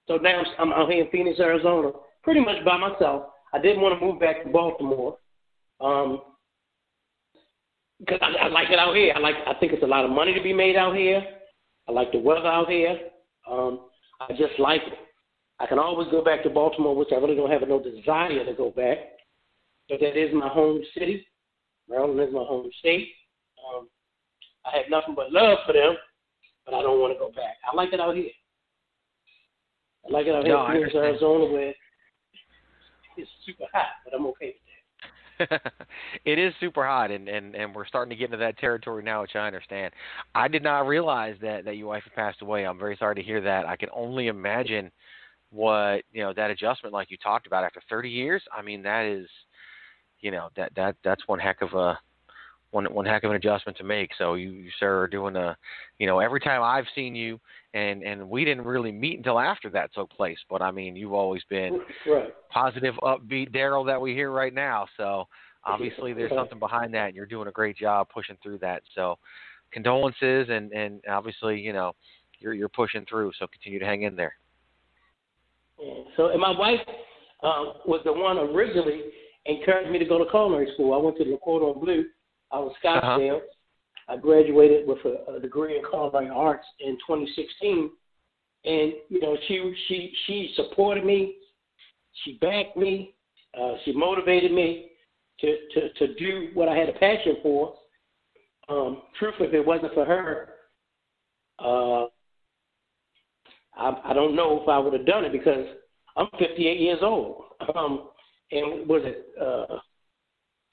[0.07, 1.91] So now I'm, out here in Phoenix, Arizona,
[2.23, 3.27] pretty much by myself.
[3.53, 5.17] I didn't want to move back to Baltimore.
[5.81, 6.21] Um,
[7.99, 9.13] because I, I like it out here.
[9.15, 9.35] I like.
[9.47, 11.23] I think it's a lot of money to be made out here.
[11.87, 12.99] I like the weather out here.
[13.49, 13.87] Um,
[14.19, 14.93] I just like it.
[15.59, 18.53] I can always go back to Baltimore, which I really don't have no desire to
[18.53, 18.97] go back.
[19.89, 21.25] But that is my home city.
[21.89, 23.07] Maryland is my home state.
[23.65, 23.87] Um,
[24.65, 25.95] I have nothing but love for them,
[26.65, 27.55] but I don't want to go back.
[27.65, 28.29] I like it out here.
[30.05, 31.05] I like it out here No, in I Phoenix, understand.
[31.05, 31.73] Arizona, where
[33.17, 34.66] it's super hot, but I'm okay with
[36.25, 39.21] it is super hot and, and and we're starting to get into that territory now
[39.21, 39.93] which i understand.
[40.35, 42.65] I did not realize that that your wife had passed away.
[42.65, 43.65] I'm very sorry to hear that.
[43.65, 44.91] I can only imagine
[45.49, 49.05] what you know that adjustment like you talked about after 30 years i mean that
[49.05, 49.27] is
[50.19, 51.97] you know that that that's one heck of a
[52.71, 55.55] one one heck of an adjustment to make so you you sir are doing a
[55.99, 57.39] you know every time i've seen you
[57.73, 61.13] and and we didn't really meet until after that took place but i mean you've
[61.13, 61.79] always been.
[62.05, 62.33] Right.
[62.49, 64.87] positive, upbeat Daryl that we hear right now.
[64.97, 65.27] So
[65.63, 68.81] obviously there's something behind that, and you're doing a great job pushing through that.
[68.95, 69.17] So
[69.71, 71.93] condolences, and and obviously you know
[72.39, 73.31] you're you're pushing through.
[73.39, 74.33] So continue to hang in there.
[76.15, 76.79] So, and my wife
[77.43, 79.01] uh, was the one originally
[79.45, 80.93] encouraged me to go to culinary school.
[80.93, 81.79] I went to the Cordon
[82.53, 83.41] Out of Scottsdale.
[84.09, 87.89] I graduated with a, a degree in culinary arts in 2016,
[88.65, 91.35] and you know she she she supported me,
[92.23, 93.13] she backed me,
[93.59, 94.91] uh, she motivated me
[95.41, 97.73] to, to to do what I had a passion for.
[98.69, 100.49] Um, truthfully, if it wasn't for her,
[101.59, 102.05] uh,
[103.77, 105.65] I, I don't know if I would have done it because
[106.15, 107.43] I'm 58 years old.
[107.75, 108.09] Um,
[108.51, 109.77] and was it uh,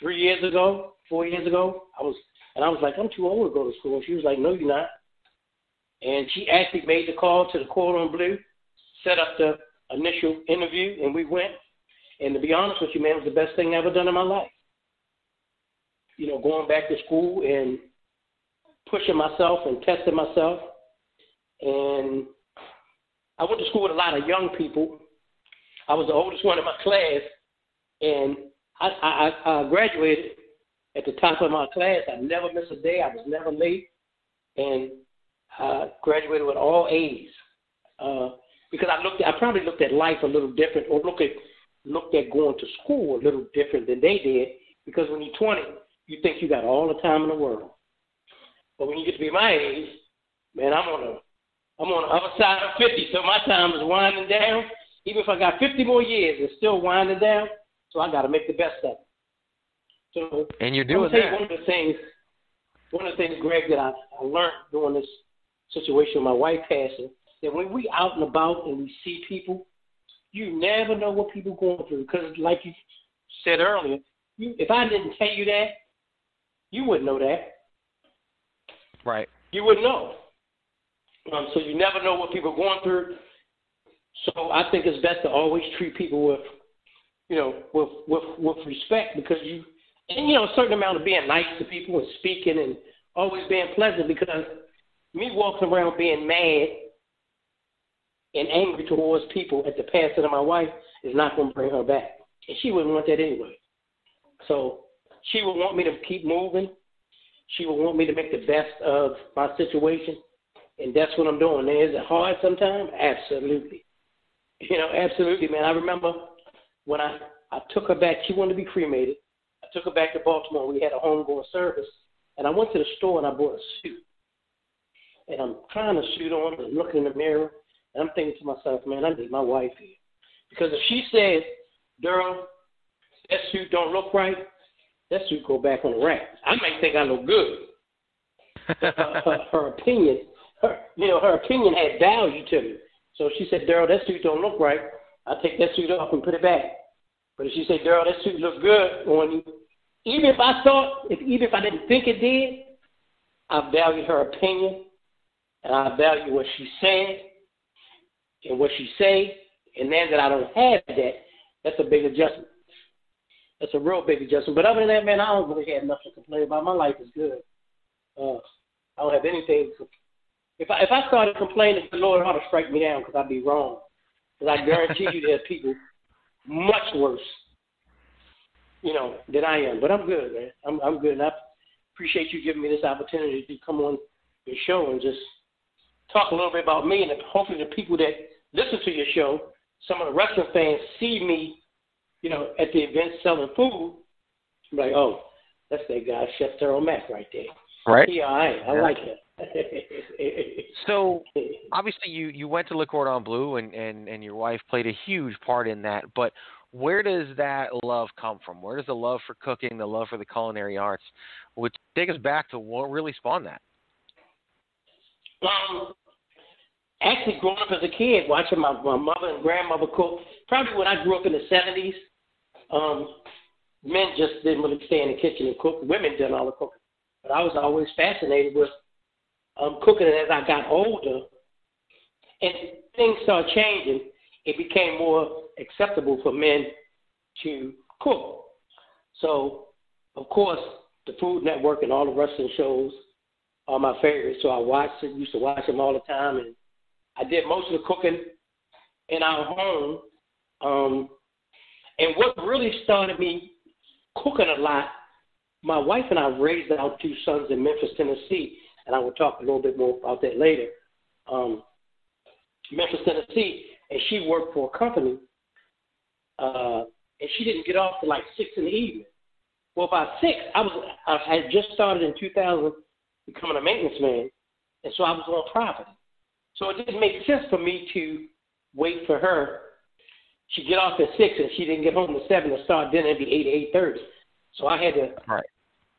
[0.05, 1.85] three years ago, four years ago?
[1.99, 2.15] I was,
[2.55, 3.97] and I was like, I'm too old to go to school.
[3.97, 4.89] And she was like, No, you're not.
[6.03, 8.37] And she actually made the call to the Cordon Bleu,
[9.03, 9.55] set up the
[9.91, 11.53] initial interview, and we went.
[12.21, 14.07] And to be honest with you, man, it was the best thing I ever done
[14.07, 14.51] in my life.
[16.19, 17.79] You know, going back to school and
[18.91, 20.61] pushing myself and testing myself.
[21.63, 22.27] And
[23.39, 24.99] I went to school with a lot of young people.
[25.89, 27.23] I was the oldest one in my class,
[28.01, 28.37] and
[28.81, 30.33] I, I, I graduated
[30.97, 32.01] at the top of my class.
[32.13, 33.03] I never missed a day.
[33.03, 33.89] I was never late,
[34.57, 34.91] and
[35.59, 37.29] I graduated with all A's.
[37.99, 38.31] Uh,
[38.71, 41.31] because I looked, I probably looked at life a little different, or look at
[41.85, 44.49] looked at going to school a little different than they did
[44.87, 45.61] because when you're 20,
[46.07, 47.71] you think you got all the time in the world.
[48.79, 49.89] But when you get to be my age,
[50.55, 51.19] man, I'm on the
[51.81, 54.65] I'm on the other side of 50, so my time is winding down.
[55.07, 57.49] Even if I got 50 more years, it's still winding down.
[57.95, 58.99] So I got to make the best of it.
[60.13, 61.33] So And you're doing tell you that.
[61.33, 61.97] one of the things,
[62.91, 65.09] one of the things, Greg, that I, I learned during this
[65.73, 67.09] situation with my wife passing,
[67.43, 69.67] that when we out and about and we see people,
[70.33, 72.03] you never know what people going through.
[72.03, 72.73] Because like you
[73.45, 73.99] said earlier,
[74.37, 75.69] you, if I didn't tell you that,
[76.73, 77.53] you wouldn't know that.
[79.05, 79.29] Right.
[79.53, 80.15] You wouldn't know.
[81.33, 83.17] Um, so you never know what people are going through.
[84.25, 86.41] So I think it's best to always treat people with,
[87.35, 89.65] you know, with with with respect because you,
[90.09, 92.77] and you know, a certain amount of being nice to people and speaking and
[93.17, 94.45] always being pleasant because
[95.15, 96.69] me walking around being mad
[98.35, 100.69] and angry towards people at the passing of my wife
[101.03, 103.59] is not going to bring her back, and she wouldn't want that anyway.
[104.47, 104.85] So
[105.33, 106.71] she would want me to keep moving.
[107.57, 110.19] She would want me to make the best of my situation,
[110.79, 111.67] and that's what I'm doing.
[111.67, 112.91] Now, is it hard sometimes?
[112.97, 113.85] Absolutely.
[114.61, 115.65] You know, absolutely, man.
[115.65, 116.13] I remember
[116.85, 117.19] when I
[117.55, 118.17] I took her back.
[118.27, 119.17] She wanted to be cremated.
[119.63, 120.67] I took her back to Baltimore.
[120.67, 121.87] We had a homegoing service,
[122.37, 123.99] and I went to the store and I bought a suit.
[125.29, 127.51] And I'm trying the suit on and looking in the mirror,
[127.95, 129.97] and I'm thinking to myself, man, I need my wife here,
[130.51, 131.43] because if she says,
[132.05, 132.43] "Daryl,
[133.31, 134.37] that suit don't look right,"
[135.11, 136.23] that suit go back on the rack.
[136.45, 137.59] I might think I look good.
[138.67, 138.93] Her,
[139.25, 140.23] her, her opinion,
[140.61, 142.77] her you know, her opinion had value to me.
[143.15, 144.81] So she said, Daryl, that suit don't look right,
[145.27, 146.65] I take that suit off and put it back.
[147.37, 149.43] But if she said, Daryl, that suit look good on you,
[150.05, 152.61] even if I thought, if even if I didn't think it did,
[153.51, 154.85] I valued her opinion,
[155.65, 157.21] and I value what she said,
[158.45, 159.37] and what she say,
[159.81, 161.13] and then that I don't have that,
[161.63, 162.49] that's a big adjustment.
[163.61, 164.57] That's a real big adjustment.
[164.57, 166.65] But other than that, man, I don't really have nothing to complain about.
[166.65, 167.39] My life is good.
[168.21, 168.39] Uh,
[168.99, 169.73] I don't have anything.
[169.79, 169.89] To,
[170.59, 173.29] if I if I started complaining, the Lord ought to strike me down because I'd
[173.29, 173.79] be wrong.
[174.45, 175.75] Because I guarantee you, there's people
[176.47, 177.21] much worse,
[178.83, 179.81] you know, than I am.
[179.81, 180.51] But I'm good, man.
[180.67, 181.15] I'm I'm good.
[181.15, 181.31] And I
[181.95, 183.97] appreciate you giving me this opportunity to come on
[184.45, 185.19] your show and just
[186.13, 188.13] talk a little bit about me, and hopefully the people that
[188.53, 189.41] listen to your show,
[189.89, 191.61] some of the wrestling fans see me,
[192.21, 193.97] you know, at the event selling food.
[194.73, 195.23] I'm like, oh,
[195.71, 197.45] that's that guy, Chef Daryl Mack, right there.
[197.87, 198.09] Right.
[198.09, 198.63] Yeah, all right.
[198.67, 198.83] I Yeah.
[198.83, 199.17] like him.
[200.87, 201.23] So
[201.73, 204.93] obviously you you went to Le Cordon Bleu and and and your wife played a
[205.07, 206.05] huge part in that.
[206.15, 206.33] But
[206.73, 208.61] where does that love come from?
[208.61, 211.05] Where does the love for cooking, the love for the culinary arts,
[211.55, 213.63] which take us back to what really spawned that?
[215.43, 215.93] Um,
[217.01, 220.89] actually, growing up as a kid, watching my, my mother and grandmother cook, probably when
[220.89, 221.95] I grew up in the 70s,
[222.73, 223.09] um,
[223.85, 225.81] men just didn't really stay in the kitchen and cook.
[225.83, 226.81] Women did all the cooking.
[227.25, 228.69] But I was always fascinated with
[229.61, 230.07] um, cooking.
[230.07, 231.21] And as I got older
[232.41, 232.53] and
[232.95, 234.09] things started changing,
[234.45, 236.67] it became more acceptable for men
[237.43, 238.45] to cook.
[239.21, 239.69] So,
[240.17, 240.61] of course,
[241.07, 242.93] the Food Network and all the wrestling shows
[243.69, 244.41] are my favorites.
[244.43, 246.55] So I watched it, used to watch them all the time, and
[247.17, 248.21] I did most of the cooking
[249.09, 249.99] in our home.
[250.61, 251.09] Um,
[251.99, 253.53] and what really started me
[254.17, 254.87] cooking a lot,
[255.65, 259.39] my wife and I raised our two sons in Memphis, Tennessee, and I will talk
[259.39, 260.69] a little bit more about that later.
[261.31, 261.63] Um,
[262.71, 265.19] Memphis, Tennessee, and she worked for a company,
[266.39, 266.83] uh,
[267.21, 269.07] and she didn't get off till like six in the evening.
[269.75, 272.73] Well, by six, I was I had just started in 2000
[273.27, 274.31] becoming a maintenance man,
[274.85, 275.91] and so I was on property.
[276.57, 278.27] So it didn't make sense for me to
[278.77, 279.61] wait for her.
[280.49, 283.09] She'd get off at six, and she didn't get home at seven to start dinner.
[283.09, 284.01] It'd be eight eight thirty.
[284.57, 285.45] So I had to Right.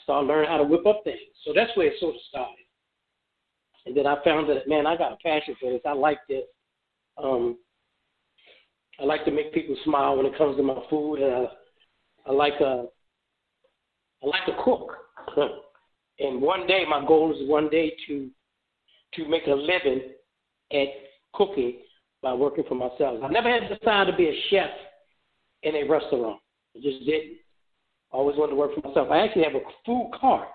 [0.06, 1.20] Start learning how to whip up things.
[1.44, 2.64] So that's where it sort of started.
[3.86, 5.82] And then I found that man, I got a passion for this.
[5.86, 6.46] I like this.
[7.22, 7.58] Um,
[9.00, 12.32] I like to make people smile when it comes to my food, and I, I
[12.32, 12.84] like uh,
[14.24, 14.92] I like to cook.
[16.20, 18.30] and one day, my goal is one day to
[19.16, 20.02] to make a living
[20.72, 20.88] at
[21.34, 21.80] cooking
[22.22, 23.22] by working for myself.
[23.24, 24.70] I never had the desire to be a chef
[25.64, 26.40] in a restaurant.
[26.76, 27.38] I just didn't.
[28.16, 29.10] I always wanted to work for myself.
[29.12, 30.48] I actually have a food cart,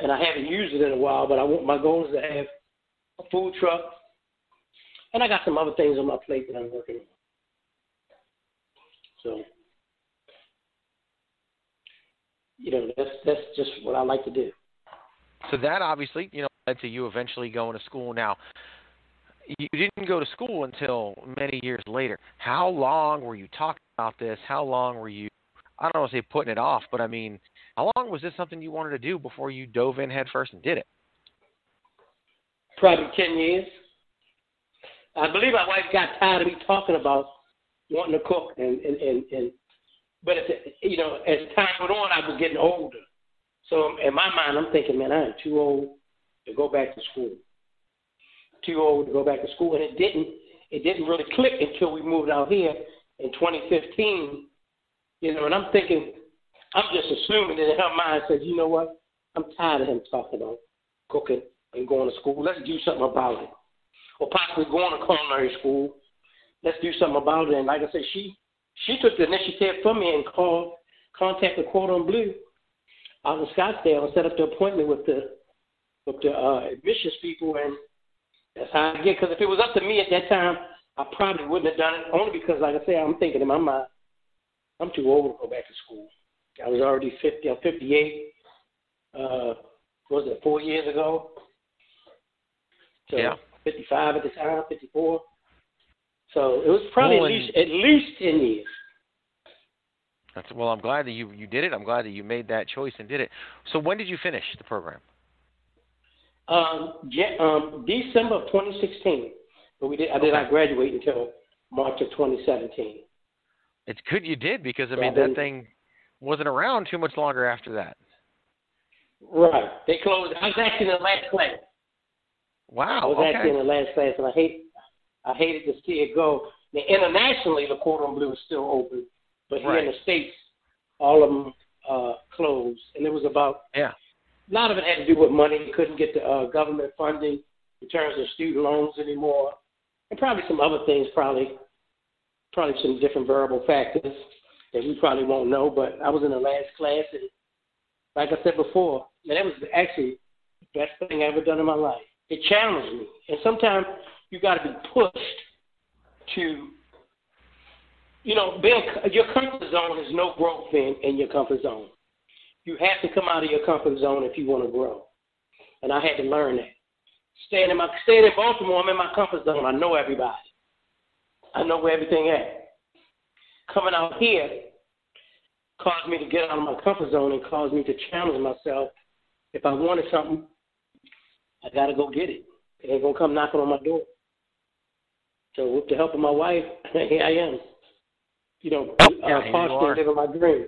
[0.00, 1.28] and I haven't used it in a while.
[1.28, 2.46] But I want my goal is to have
[3.20, 3.82] a food truck,
[5.12, 7.02] and I got some other things on my plate that I'm working on.
[9.22, 9.42] So,
[12.58, 14.50] you know, that's that's just what I like to do.
[15.52, 18.12] So that obviously, you know, led to you eventually going to school.
[18.12, 18.36] Now,
[19.60, 22.18] you didn't go to school until many years later.
[22.38, 24.36] How long were you talking about this?
[24.48, 25.28] How long were you?
[25.78, 27.38] I don't want to say putting it off, but I mean,
[27.76, 30.52] how long was this something you wanted to do before you dove in head first
[30.52, 30.86] and did it?
[32.78, 33.66] Probably ten years.
[35.16, 37.26] I believe my wife got tired of me talking about
[37.90, 39.52] wanting to cook, and and and, and
[40.24, 42.98] but the, you know, as time went on, I was getting older.
[43.68, 45.96] So in my mind, I'm thinking, man, I'm too old
[46.46, 47.30] to go back to school.
[48.64, 50.28] Too old to go back to school, and it didn't.
[50.70, 52.72] It didn't really click until we moved out here
[53.20, 54.46] in 2015.
[55.20, 56.12] You know, and I'm thinking,
[56.74, 59.00] I'm just assuming that her mind says, you know what?
[59.36, 60.58] I'm tired of him talking about
[61.08, 61.42] cooking
[61.74, 62.42] and going to school.
[62.42, 63.50] Let's do something about it.
[64.20, 65.96] Or possibly going to culinary school.
[66.62, 67.54] Let's do something about it.
[67.54, 68.36] And like I said, she
[68.86, 70.74] she took the initiative from me and called,
[71.16, 72.34] contacted Cordon Bleu
[73.24, 75.30] out in Scottsdale and set up the appointment with the
[76.06, 77.74] with the uh, admissions people, and
[78.54, 79.16] that's how I get.
[79.18, 80.56] Because if it was up to me at that time,
[80.98, 82.06] I probably wouldn't have done it.
[82.12, 83.86] Only because, like I say, I'm thinking in my mind,
[84.80, 86.08] I'm too old to go back to school.
[86.64, 87.48] I was already 50.
[87.48, 88.32] I'm 58.
[89.14, 89.54] Uh,
[90.10, 91.30] was it four years ago?
[93.10, 93.36] So Yeah.
[93.64, 95.22] 55 at the time, 54.
[96.32, 98.66] So it was probably Well, at least at least 10 years.
[100.34, 100.68] That's well.
[100.68, 101.72] I'm glad that you you did it.
[101.72, 103.30] I'm glad that you made that choice and did it.
[103.72, 105.00] So when did you finish the program?
[106.48, 109.32] Um, Ja- um, December of 2016,
[109.80, 110.10] but we did.
[110.10, 111.32] I did not graduate until
[111.70, 113.03] March of 2017.
[113.86, 115.66] It's good you did because I Yeah, mean that thing
[116.20, 117.96] wasn't around too much longer after that.
[119.30, 119.70] Right.
[119.86, 120.34] They closed.
[120.40, 121.58] I was actually in the last class.
[122.70, 123.00] Wow.
[123.02, 123.34] I was okay.
[123.34, 124.64] actually in the last class, and I hate.
[125.24, 126.48] I hated to see it go.
[126.74, 129.06] Now, internationally, the Cordon Bleu is still open,
[129.48, 130.34] but here in the states,
[130.98, 131.54] all of them
[131.88, 133.62] uh, closed, and it was about.
[133.74, 133.92] Yeah.
[134.50, 135.56] A lot of it had to do with money.
[135.66, 137.40] You couldn't get the uh, government funding
[137.80, 139.54] in terms of student loans anymore,
[140.10, 141.06] and probably some other things.
[141.14, 141.52] Probably,
[142.54, 144.14] probably some different variable factors
[144.72, 145.70] that we probably won't know.
[145.70, 147.28] But I was in the last class, and
[148.16, 150.18] like I said before, man, that was actually
[150.60, 152.02] the best thing I ever done in my life.
[152.30, 153.86] It challenged me, and sometimes
[154.30, 155.16] you got to be pushed
[156.34, 156.68] to,
[158.22, 158.82] you know, being,
[159.12, 161.88] your comfort zone is no growth in in your comfort zone.
[162.64, 165.04] You have to come out of your comfort zone if you want to grow,
[165.82, 166.72] and I had to learn that.
[167.48, 169.66] Staying in my staying in Baltimore, I'm in my comfort zone.
[169.66, 170.43] I know everybody.
[171.54, 172.68] I know where everything at.
[173.72, 174.48] Coming out here
[175.80, 178.90] caused me to get out of my comfort zone and caused me to challenge myself.
[179.52, 180.44] If I wanted something,
[181.64, 182.44] I got to go get it.
[182.80, 184.02] It ain't gonna come knocking on my door.
[185.56, 187.58] So with the help of my wife, here I am.
[188.60, 190.66] You know, Yeah, uh, partially living my dream.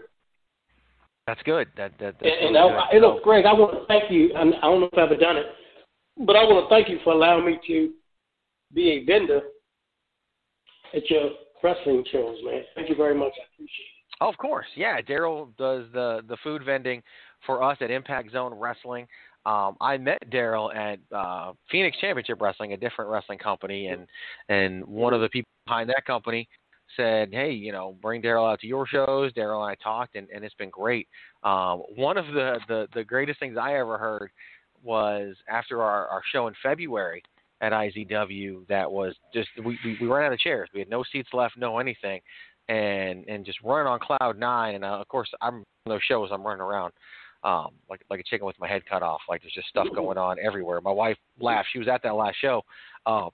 [1.27, 1.69] That's good.
[1.77, 2.97] That that that's And, and really I, good.
[2.97, 4.33] and look, Greg, I want to thank you.
[4.35, 5.47] I, I don't know if I've ever done it,
[6.19, 7.93] but I want to thank you for allowing me to
[8.73, 9.41] be a vendor
[10.95, 11.31] at your
[11.63, 12.63] wrestling shows, man.
[12.75, 13.33] Thank you very much.
[13.41, 13.97] I appreciate it.
[14.21, 15.01] Of course, yeah.
[15.01, 17.03] Daryl does the the food vending
[17.45, 19.07] for us at Impact Zone Wrestling.
[19.45, 24.07] Um, I met Daryl at uh, Phoenix Championship Wrestling, a different wrestling company, and
[24.49, 26.49] and one of the people behind that company
[26.97, 30.29] said, "Hey, you know, bring Daryl out to your shows." Daryl and I talked, and,
[30.35, 31.07] and it's been great.
[31.45, 34.31] Um, one of the, the the greatest things I ever heard
[34.83, 37.23] was after our, our show in February
[37.61, 38.67] at IZW.
[38.69, 40.69] That was just we, we we ran out of chairs.
[40.73, 42.21] We had no seats left, no anything,
[42.69, 44.75] and and just running on cloud nine.
[44.75, 46.31] And uh, of course, I'm those shows.
[46.33, 46.93] I'm running around
[47.45, 49.21] um, like like a chicken with my head cut off.
[49.29, 50.81] Like there's just stuff going on everywhere.
[50.81, 51.69] My wife laughed.
[51.73, 52.63] She was at that last show.
[53.07, 53.29] Uh,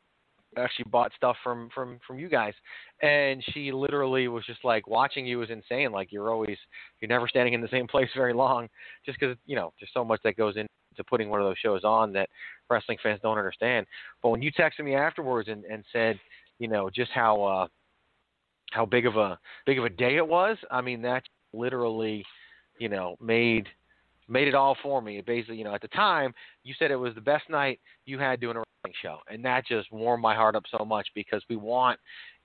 [0.59, 2.55] actually bought stuff from from from you guys,
[3.01, 5.93] and she literally was just like watching you was insane.
[5.93, 6.59] Like you're always
[7.01, 8.69] you're never standing in the same place very long,
[9.05, 10.57] just because you know there's so much that goes
[10.93, 12.29] into putting one of those shows on that
[12.71, 13.87] wrestling fans don't understand.
[14.23, 16.19] But when you texted me afterwards and and said,
[16.59, 17.67] you know, just how uh
[18.71, 21.23] how big of a big of a day it was, I mean that
[21.53, 22.25] literally,
[22.79, 23.67] you know, made
[24.29, 25.19] made it all for me.
[25.19, 26.33] It basically, you know, at the time
[26.65, 29.67] you said it was the best night you had doing a wrestling show, and that
[29.67, 31.99] just warmed my heart up so much because we want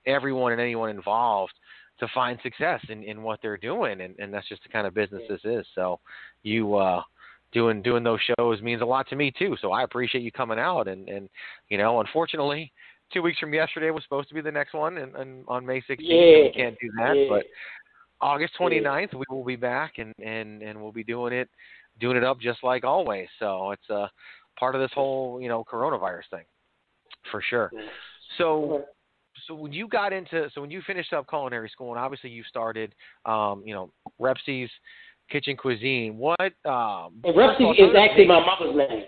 [0.06, 1.52] everyone and anyone involved
[2.00, 4.94] to find success in, in what they're doing, and, and that's just the kind of
[4.94, 5.66] business this is.
[5.74, 5.98] So,
[6.42, 7.02] you uh,
[7.52, 9.56] doing doing those shows means a lot to me too.
[9.60, 11.28] So I appreciate you coming out, and and
[11.68, 12.72] you know, unfortunately.
[13.10, 15.78] Two weeks from yesterday was supposed to be the next one, and, and on May
[15.80, 17.16] 16th, so we can't do that.
[17.16, 17.24] Yeah.
[17.30, 17.46] But
[18.20, 21.48] August 29th, we will be back, and and and we'll be doing it,
[22.00, 23.28] doing it up just like always.
[23.38, 24.10] So it's a
[24.58, 26.44] part of this whole you know coronavirus thing,
[27.30, 27.70] for sure.
[28.36, 28.84] So
[29.46, 32.42] so when you got into so when you finished up culinary school, and obviously you
[32.44, 32.94] started,
[33.24, 33.90] um, you know,
[34.20, 34.70] Repsy's
[35.30, 36.16] Kitchen Cuisine.
[36.16, 36.40] What?
[36.64, 39.04] Um, And first of all, Rusty tell is actually my mother's name.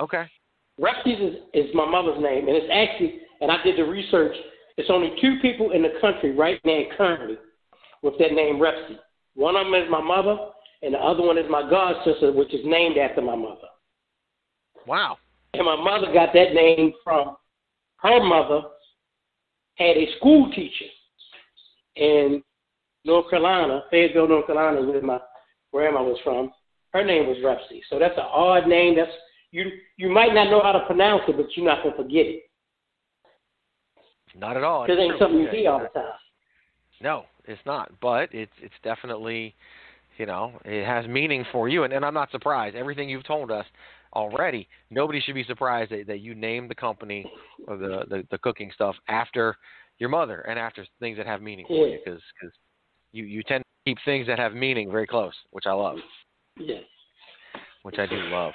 [0.00, 0.24] Okay.
[0.80, 4.34] Repsies is, is my mother's name, and it's actually, and I did the research.
[4.76, 7.36] It's only two people in the country right now currently
[8.02, 8.98] with that name Repsy.
[9.34, 10.36] One of them is my mother,
[10.82, 13.68] and the other one is my god sister, which is named after my mother.
[14.86, 15.18] Wow.
[15.54, 17.36] And my mother got that name from
[17.98, 18.62] her mother
[19.76, 20.90] had a school teacher
[21.96, 22.42] in
[23.04, 25.18] North Carolina, Fayetteville, North Carolina, where my
[25.72, 26.52] grandma was from.
[26.92, 27.80] Her name was Repsy.
[27.90, 28.94] So that's an odd name.
[28.96, 29.10] That's
[29.50, 29.64] you
[29.96, 32.42] you might not know how to pronounce it, but you're not gonna forget it.
[34.34, 34.84] Not at all.
[34.84, 35.58] Because it ain't It's something you true.
[35.58, 36.12] hear all the time.
[37.00, 37.90] No, it's not.
[38.00, 39.54] But it's it's definitely,
[40.18, 42.76] you know, it has meaning for you, and, and I'm not surprised.
[42.76, 43.66] Everything you've told us
[44.14, 47.30] already, nobody should be surprised that, that you named the company
[47.66, 49.56] or the, the the cooking stuff after
[49.98, 51.98] your mother and after things that have meaning for you, Yeah.
[52.04, 52.20] because
[53.12, 55.98] you you tend to keep things that have meaning very close, which I love.
[56.58, 56.82] Yes.
[57.82, 58.52] which I do love.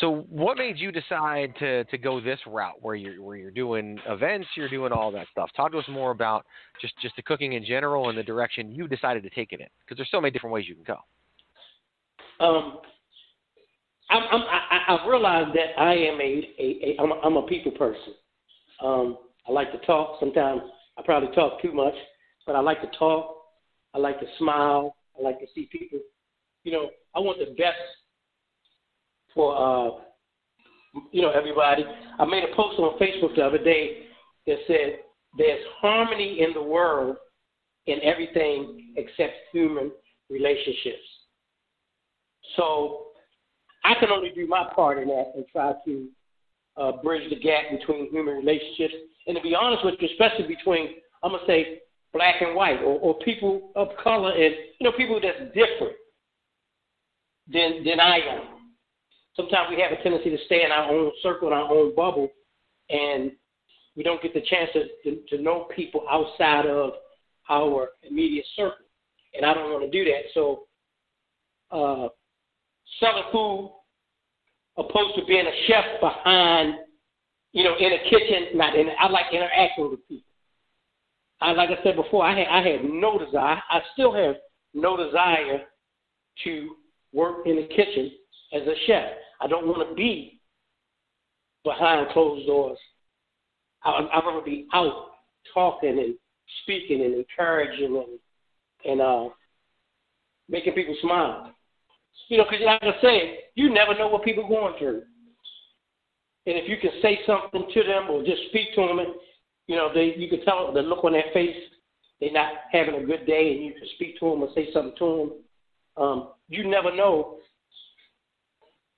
[0.00, 3.98] So, what made you decide to to go this route, where you're where you're doing
[4.06, 5.50] events, you're doing all that stuff?
[5.56, 6.44] Talk to us more about
[6.80, 9.66] just just the cooking in general and the direction you decided to take it in,
[9.84, 10.98] because there's so many different ways you can go.
[12.44, 12.78] Um,
[14.10, 17.46] I'm, I'm, I, I've realized that I am a, a, a I'm, a I'm a
[17.46, 18.14] people person.
[18.84, 20.18] Um, I like to talk.
[20.20, 20.60] Sometimes
[20.98, 21.94] I probably talk too much,
[22.46, 23.37] but I like to talk.
[23.98, 24.94] I like to smile.
[25.18, 25.98] I like to see people.
[26.62, 27.76] You know, I want the best
[29.34, 31.84] for uh, you know everybody.
[32.18, 34.04] I made a post on Facebook the other day
[34.46, 35.00] that said
[35.36, 37.16] there's harmony in the world
[37.86, 39.90] in everything except human
[40.30, 41.02] relationships.
[42.56, 43.06] So
[43.84, 46.08] I can only do my part in that and try to
[46.76, 48.94] uh, bridge the gap between human relationships.
[49.26, 51.80] And to be honest with you, especially between, I'm to say,
[52.12, 55.94] black and white or, or people of color and, you know, people that's different
[57.52, 58.42] than, than I am.
[59.36, 62.28] Sometimes we have a tendency to stay in our own circle, in our own bubble,
[62.90, 63.32] and
[63.96, 66.92] we don't get the chance to, to, to know people outside of
[67.48, 68.86] our immediate circle.
[69.34, 70.22] And I don't want to do that.
[70.34, 70.64] So,
[71.70, 72.08] uh,
[73.00, 73.72] selling food
[74.76, 76.74] opposed to being a chef behind,
[77.52, 78.56] you know, in a kitchen.
[78.56, 78.88] Not in.
[78.98, 80.27] I like interacting with people.
[81.40, 83.62] I like I said before, I had I had no desire.
[83.70, 84.36] I still have
[84.74, 85.62] no desire
[86.44, 86.76] to
[87.12, 88.12] work in the kitchen
[88.52, 89.08] as a chef.
[89.40, 90.40] I don't want to be
[91.64, 92.78] behind closed doors.
[93.84, 95.10] I I want to be out
[95.54, 96.14] talking and
[96.62, 98.18] speaking and encouraging and
[98.84, 99.28] and uh,
[100.48, 101.52] making people smile.
[102.28, 105.02] You know, because like I say, you never know what people are going through.
[106.46, 109.08] And if you can say something to them or just speak to them, and,
[109.68, 111.54] you know, they you can tell the look on their face,
[112.20, 114.94] they're not having a good day, and you can speak to them or say something
[114.98, 115.30] to
[115.96, 116.02] them.
[116.04, 117.36] Um, you never know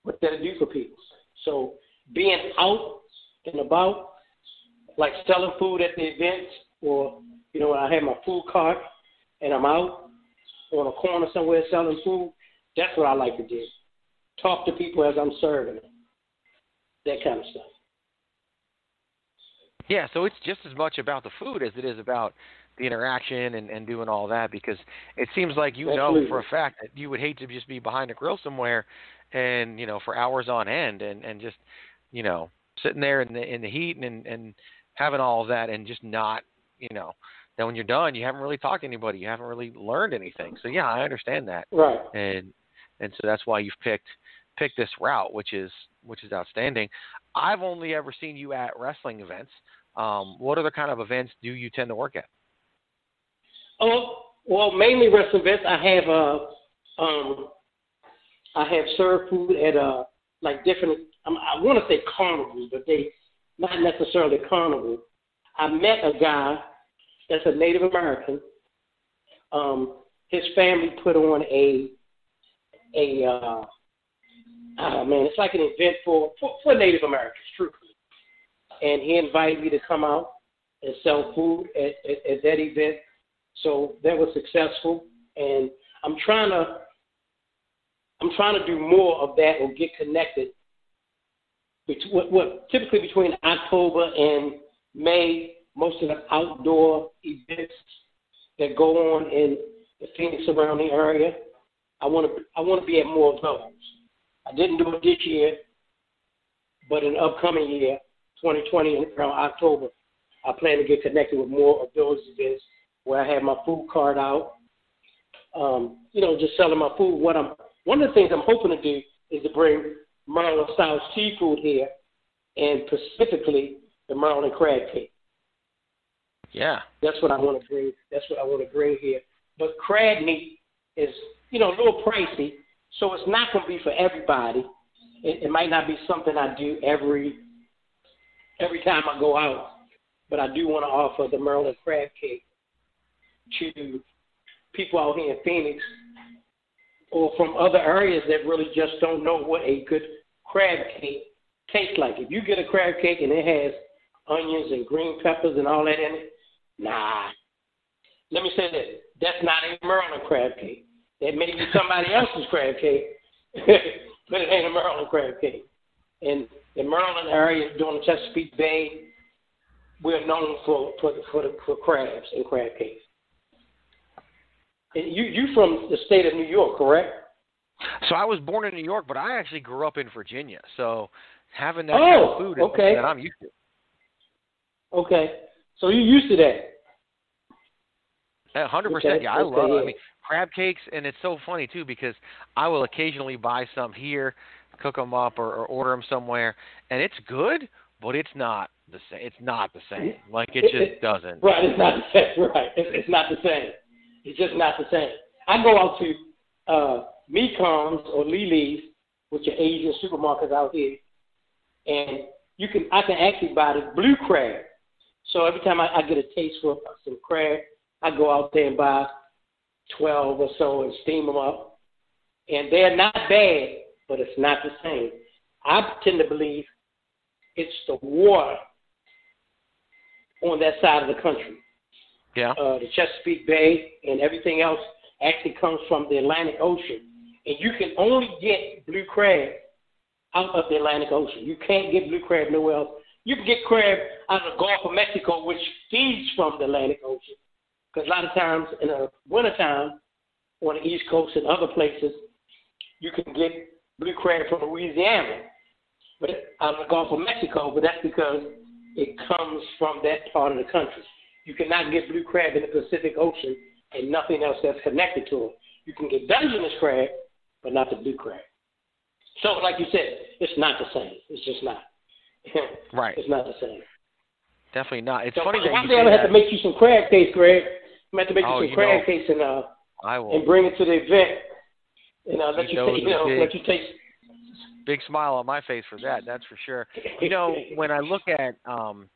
[0.04, 0.96] what that'll do for people.
[1.44, 1.74] So
[2.14, 3.00] being out
[3.46, 4.10] and about,
[4.96, 7.20] like selling food at the events, or
[7.52, 8.78] you know, when I have my food cart
[9.40, 10.08] and I'm out
[10.72, 12.32] on a corner somewhere selling food,
[12.76, 13.64] that's what I like to do.
[14.40, 15.84] Talk to people as I'm serving them.
[17.06, 17.62] That kind of stuff.
[19.90, 22.32] Yeah, so it's just as much about the food as it is about
[22.78, 24.78] the interaction and, and doing all that because
[25.16, 27.80] it seems like you know for a fact that you would hate to just be
[27.80, 28.86] behind a grill somewhere
[29.32, 31.56] and you know for hours on end and and just
[32.12, 32.48] you know
[32.82, 34.54] sitting there in the in the heat and and
[34.94, 36.42] having all of that and just not
[36.78, 37.12] you know.
[37.58, 39.18] Then when you're done you haven't really talked to anybody.
[39.18, 40.56] You haven't really learned anything.
[40.62, 41.66] So yeah I understand that.
[41.72, 41.98] Right.
[42.14, 42.52] and
[43.00, 44.06] and so that's why you've picked
[44.56, 45.70] picked this route which is
[46.04, 46.88] which is outstanding.
[47.34, 49.50] I've only ever seen you at wrestling events
[49.96, 52.26] um, what other kind of events do you tend to work at?
[53.80, 55.64] Oh, well, mainly restaurant events.
[55.66, 56.38] I have uh,
[57.02, 57.48] um,
[58.56, 60.04] I have served food at uh,
[60.42, 60.98] like different.
[61.26, 63.10] Um, I want to say carnivals, but they
[63.58, 64.98] not necessarily carnival.
[65.56, 66.58] I met a guy
[67.28, 68.40] that's a Native American.
[69.52, 71.90] Um, his family put on a
[72.94, 73.64] a uh,
[74.78, 77.79] oh man, it's like an event for for, for Native Americans, truthfully.
[78.82, 80.30] And he invited me to come out
[80.82, 82.96] and sell food at, at, at that event.
[83.62, 85.04] So that was successful,
[85.36, 85.70] and
[86.04, 86.78] I'm trying to
[88.22, 90.48] I'm trying to do more of that or get connected.
[92.12, 94.52] What, what typically between October and
[94.94, 97.72] May, most of the outdoor events
[98.58, 99.56] that go on in
[100.00, 101.32] the Phoenix surrounding area,
[102.00, 103.72] I want to I want to be at more of those.
[104.46, 105.56] I didn't do it this year,
[106.88, 107.98] but in the upcoming year,
[108.40, 109.88] 2020, around October,
[110.44, 112.62] I plan to get connected with more of those events
[113.04, 114.52] where I have my food cart out.
[115.54, 117.16] Um, you know, just selling my food.
[117.16, 117.52] What I'm
[117.84, 119.94] one of the things I'm hoping to do is to bring
[120.28, 121.88] Maryland style seafood here
[122.56, 123.78] and specifically
[124.08, 125.12] the Maryland crab cake.
[126.52, 126.80] Yeah.
[127.02, 127.92] That's what I want to bring.
[128.10, 129.20] That's what I want to bring here.
[129.58, 130.58] But crab meat
[130.96, 131.08] is,
[131.50, 132.54] you know, a little pricey,
[132.98, 134.64] so it's not going to be for everybody.
[135.22, 137.38] It, it might not be something I do every
[138.60, 139.72] every time I go out,
[140.28, 142.44] but I do want to offer the Maryland crab cake
[143.58, 144.00] to
[144.74, 145.82] people out here in Phoenix
[147.10, 150.02] or from other areas that really just don't know what a good
[150.44, 151.24] crab cake
[151.72, 152.14] tastes like.
[152.18, 153.72] If you get a crab cake and it has
[154.28, 156.32] onions and green peppers and all that in it,
[156.78, 157.28] nah.
[158.30, 158.86] Let me say this:
[159.20, 160.86] that's not a Maryland crab cake.
[161.20, 163.04] That may be somebody else's crab cake,
[163.54, 165.66] but it ain't a Maryland crab cake.
[166.22, 166.46] And
[166.76, 169.04] the Maryland area, during the Chesapeake Bay,
[170.02, 173.02] we're known for for the, for, the, for crabs and crab cakes.
[174.94, 177.12] And you you from the state of New York, correct?
[178.08, 180.60] So I was born in New York, but I actually grew up in Virginia.
[180.76, 181.08] So
[181.52, 182.94] having that Oh, kind of oh, food is okay.
[182.94, 183.48] that I'm used to.
[184.92, 185.40] Okay,
[185.78, 186.70] so you're used to that.
[188.62, 189.22] A hundred percent.
[189.22, 189.68] Yeah, I okay, love.
[189.70, 189.80] yeah.
[189.80, 189.94] I mean,
[190.26, 192.14] crab cakes, and it's so funny too because
[192.56, 194.34] I will occasionally buy some here,
[194.80, 196.56] cook them up, or, or order them somewhere,
[196.90, 197.68] and it's good,
[198.00, 199.20] but it's not the same.
[199.22, 200.14] It's not the same.
[200.32, 201.42] Like it just doesn't.
[201.42, 202.50] Right, it's not the same.
[202.50, 203.70] Right, it's, it's not the same.
[204.24, 205.10] It's just not the same.
[205.48, 208.80] I go out to uh, Mekong's or Lee Lee's,
[209.30, 210.96] which are Asian supermarkets out here,
[211.86, 212.20] and
[212.56, 214.64] you can I can actually buy the blue crab.
[215.32, 217.60] So every time I, I get a taste for some crab,
[218.02, 219.06] I go out there and buy
[219.98, 221.78] twelve or so and steam them up,
[222.48, 223.68] and they're not bad,
[224.10, 225.12] but it's not the same.
[225.64, 226.64] I tend to believe
[227.54, 228.56] it's the water
[230.42, 231.56] on that side of the country.
[232.34, 232.50] Yeah.
[232.50, 234.80] Uh, the Chesapeake Bay and everything else
[235.22, 237.06] actually comes from the Atlantic Ocean.
[237.46, 239.52] And you can only get blue crab
[240.34, 241.44] out of the Atlantic Ocean.
[241.44, 242.88] You can't get blue crab nowhere else.
[243.24, 243.98] You can get crab
[244.28, 247.36] out of the Gulf of Mexico, which feeds from the Atlantic Ocean.
[247.94, 250.00] Because a lot of times in the wintertime
[250.62, 252.12] on the East Coast and other places,
[253.00, 253.52] you can get
[254.00, 255.42] blue crab from Louisiana,
[256.20, 256.30] but
[256.60, 257.70] out of the Gulf of Mexico.
[257.72, 258.42] But that's because
[258.96, 261.02] it comes from that part of the country.
[261.46, 263.56] You cannot get blue crab in the Pacific Ocean
[263.92, 265.58] and nothing else that's connected to it.
[265.86, 267.08] You can get Dungeness crab,
[267.62, 268.40] but not the blue crab.
[269.42, 271.12] So, like you said, it's not the same.
[271.28, 271.78] It's just not.
[272.92, 273.16] Right.
[273.18, 273.80] It's not the same.
[274.74, 275.26] Definitely not.
[275.26, 277.10] It's So funny that one you say I'm gonna have to make you some crab
[277.10, 277.62] cakes, Greg.
[277.64, 279.06] I'm gonna have to make Oh, you some crab know.
[279.06, 279.62] cakes and uh
[280.04, 280.34] I will.
[280.34, 281.38] and bring it to the event.
[282.26, 283.80] And uh, let you, those you know big- let you take.
[284.86, 286.24] big smile on my face for that.
[286.26, 286.86] That's for sure.
[287.20, 289.08] You know, when I look at, um,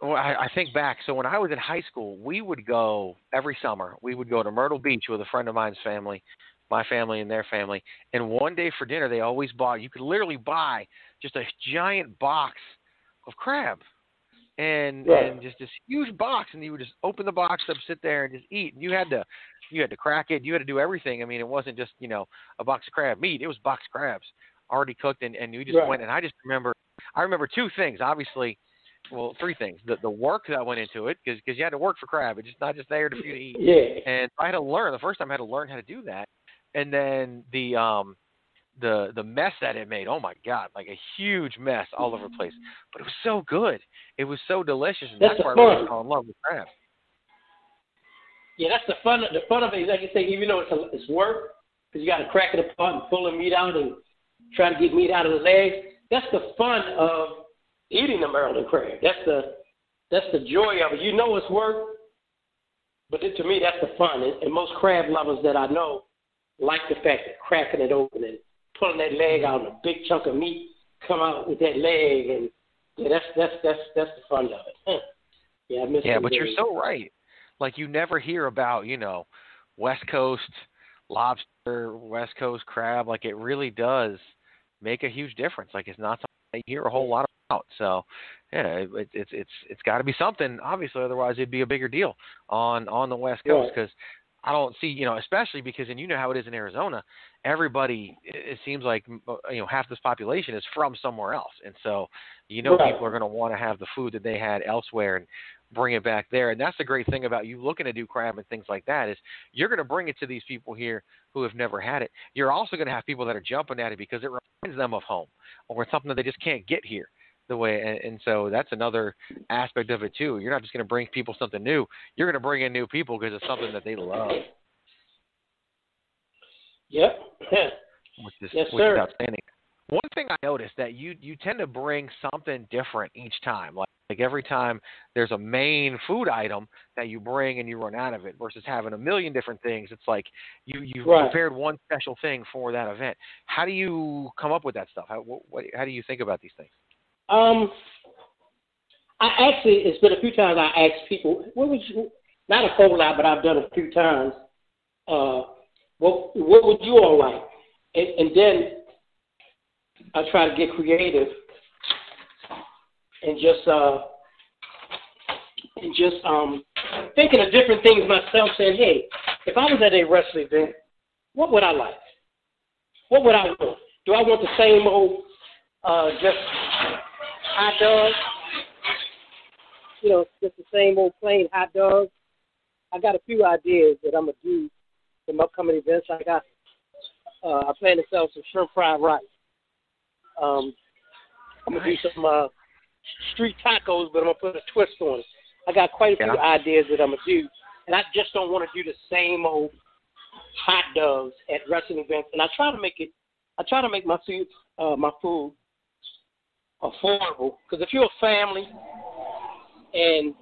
[0.00, 0.98] well, I, I think back.
[1.06, 3.96] So when I was in high school, we would go every summer.
[4.02, 6.22] We would go to Myrtle Beach with a friend of mine's family,
[6.70, 7.82] my family and their family.
[8.12, 9.80] And one day for dinner, they always bought.
[9.80, 10.86] You could literally buy
[11.22, 12.54] just a giant box
[13.26, 13.78] of crab.
[14.58, 15.30] And Right.
[15.32, 18.24] and just this huge box, and you would just open the box up, sit there,
[18.24, 18.72] and just eat.
[18.72, 19.22] And you had to,
[19.70, 20.42] you had to crack it.
[20.42, 21.22] You had to do everything.
[21.22, 22.26] I mean, it wasn't just you know
[22.58, 23.42] a box of crab meat.
[23.42, 24.26] It was box crabs
[24.70, 25.88] already cooked, and and we just Right.
[25.88, 26.02] went.
[26.02, 26.72] And I just remember,
[27.14, 28.00] I remember two things.
[28.00, 28.58] Obviously,
[29.12, 29.78] well, three things.
[29.84, 32.38] The the work that went into it, because because you had to work for crab.
[32.38, 33.56] It's just not just there to for you to eat.
[33.60, 34.10] Yeah.
[34.10, 34.92] And I had to learn.
[34.92, 36.28] The first time I had to learn how to do that,
[36.74, 38.16] and then the um
[38.80, 40.06] the the mess that it made.
[40.06, 42.52] Oh my God, like a huge mess all over the place.
[42.92, 43.80] But it was so good.
[44.18, 46.66] It was so delicious, and That's that's, why I really fell in love with crab.
[48.58, 49.20] Yeah, that's the fun.
[49.20, 51.52] The fun of it is, like I say, even though it's a, it's work,
[51.90, 53.92] because you got to crack it apart and pull the meat out and
[54.54, 55.76] try to get meat out of the legs.
[56.10, 57.28] That's the fun of
[57.90, 58.98] eating the Maryland crab.
[59.02, 59.40] That's the
[60.10, 61.00] that's the joy of it.
[61.00, 61.96] You know it's work,
[63.10, 64.22] but it, to me that's the fun.
[64.22, 66.04] And, and most crab lovers that I know
[66.58, 68.38] like the fact that cracking it open and
[68.78, 70.70] pulling that leg out and a big chunk of meat
[71.06, 72.50] come out with that leg, and
[72.96, 74.76] yeah, that's that's that's that's the fun of it.
[74.86, 74.98] Huh.
[75.68, 77.12] Yeah, I miss Yeah, but you're so right.
[77.58, 79.26] Like you never hear about, you know,
[79.76, 80.42] West Coast
[81.08, 83.08] lobster, West Coast crab.
[83.08, 84.18] Like it really does
[84.80, 85.72] make a huge difference.
[85.74, 87.66] Like it's not something that you hear a whole lot about.
[87.78, 88.02] So
[88.52, 90.58] yeah, it, it, it's it's it's got to be something.
[90.62, 92.16] Obviously, otherwise it'd be a bigger deal
[92.48, 93.90] on on the West Coast because.
[94.46, 97.02] I don't see, you know, especially because, and you know how it is in Arizona.
[97.44, 101.74] Everybody, it seems like, uh, you know, half this population is from somewhere else, and
[101.82, 102.06] so,
[102.48, 102.92] you know, Right.
[102.92, 105.26] people are going to want to have the food that they had elsewhere, and
[105.72, 106.50] bring it back there.
[106.50, 109.08] And that's the great thing about you looking to do crab and things like that
[109.08, 109.16] is
[109.52, 111.02] you're going to bring it to these people here
[111.34, 112.10] who have never had it.
[112.34, 114.94] You're also going to have people that are jumping at it because it reminds them
[114.94, 115.26] of home
[115.68, 117.08] or it's something that they just can't get here.
[117.48, 119.14] The way and, and so that's another
[119.50, 120.38] aspect of it too.
[120.38, 121.86] You're not just going to bring people something new.
[122.16, 124.32] You're going to bring in new people because it's something that they love,
[126.88, 127.18] Yep.
[128.22, 128.94] which is Yes, which sir.
[128.94, 129.40] is outstanding.
[129.88, 133.76] One thing I noticed that you you tend to bring something different each time.
[133.76, 134.80] Like like every time
[135.14, 138.62] there's a main food item that you bring and you run out of it versus
[138.64, 139.88] having a million different things.
[139.90, 140.26] It's like
[140.64, 141.30] you you Right.
[141.30, 143.16] prepared one special thing for that event.
[143.46, 145.06] How do you come up with that stuff?
[145.08, 146.70] How what, what, how do you think about these things?
[147.28, 147.70] Um,
[149.20, 152.10] I actually, it's been a few times I asked people, what would you,
[152.48, 154.34] not a whole lot, but I've done a few times,
[155.08, 155.42] uh,
[155.98, 157.42] what, what would you all like?
[157.94, 158.72] And, and then
[160.14, 161.28] I try to get creative
[163.22, 164.02] and just, uh,
[165.78, 166.62] and just, um,
[167.14, 169.06] thinking of different things myself, saying, hey,
[169.46, 170.74] if I was at a wrestling event,
[171.34, 171.94] what would I like?
[173.08, 173.78] What would I want?
[174.04, 175.22] Do I want the same old,
[175.84, 176.36] uh, just
[177.56, 178.14] hot dogs?
[180.02, 182.10] You know, just the same old plain hot dogs.
[182.92, 184.70] I got a few ideas that I'm gonna do
[185.26, 186.06] some upcoming events.
[186.10, 186.42] I got
[187.42, 189.22] uh I plan to sell some shrimp fried rice.
[190.40, 190.74] Um
[191.66, 192.48] I'm gonna do some uh
[193.32, 195.26] street tacos but I'm gonna put a twist on it.
[195.66, 197.48] I got quite a few ideas that I'm gonna do
[197.86, 199.70] and I just don't wanna do the same old
[200.64, 203.10] hot dogs at wrestling events and I try to make it
[203.58, 204.46] I try to make my food
[204.78, 205.54] uh my food
[206.92, 208.68] affordable because if you're a family
[209.94, 210.34] and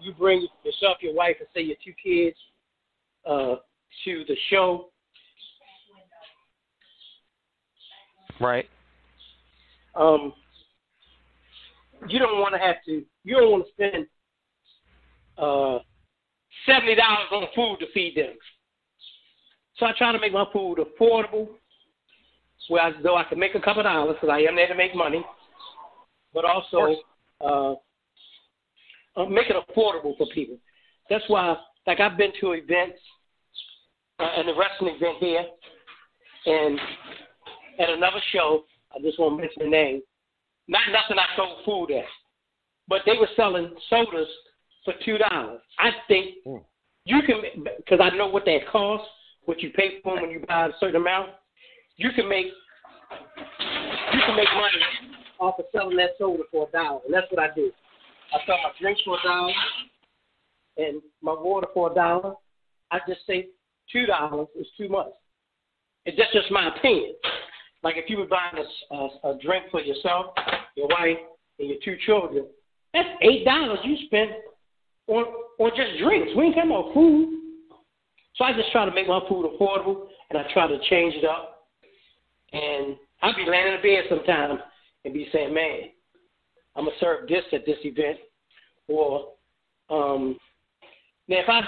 [0.00, 2.36] you bring yourself, your wife, and say your two kids
[3.26, 3.56] uh,
[4.04, 4.90] to the show,
[8.40, 8.68] Right.
[9.94, 10.32] um,
[12.08, 13.04] you don't want to have to.
[13.22, 14.06] You don't want to spend
[15.38, 15.78] uh,
[16.66, 18.34] seventy dollars on food to feed them.
[19.78, 21.48] So I try to make my food affordable,
[22.68, 24.74] where as though I can make a couple of dollars because I am there to
[24.74, 25.24] make money,
[26.34, 26.96] but also
[27.40, 27.74] uh,
[29.16, 30.56] uh, make it affordable for people.
[31.08, 31.56] That's why,
[31.86, 32.98] like I've been to events,
[34.18, 35.44] uh, and the wrestling event here,
[36.46, 36.78] and
[37.78, 38.64] at another show.
[38.94, 40.02] I just won't mention the name.
[40.68, 42.04] Not nothing I sold food at,
[42.86, 44.28] but they were selling sodas
[44.84, 45.60] for two dollars.
[45.78, 46.36] I think
[47.04, 49.06] you can because I know what that costs,
[49.44, 51.30] what you pay for when you buy a certain amount.
[51.96, 55.13] You can make you can make money
[55.44, 57.70] off of selling that soda for a dollar, and that's what I do.
[58.32, 59.52] I sell my drinks for a dollar
[60.76, 62.34] and my water for a dollar.
[62.90, 63.48] I just say
[63.92, 65.12] two dollars is too much.
[66.06, 67.14] It's just just my opinion.
[67.82, 70.34] Like if you were buying a, a, a drink for yourself,
[70.76, 71.18] your wife,
[71.58, 72.46] and your two children,
[72.92, 74.30] that's eight dollars you spent
[75.08, 75.24] on
[75.58, 76.32] on just drinks.
[76.36, 77.40] We ain't talking about food.
[78.36, 81.24] So I just try to make my food affordable, and I try to change it
[81.24, 81.68] up.
[82.52, 84.60] And I'll be laying in the bed sometimes
[85.04, 85.90] and be saying, "Man,
[86.76, 88.18] I'm gonna serve this at this event,"
[88.88, 89.32] or
[89.90, 90.38] um,
[91.28, 91.62] now if I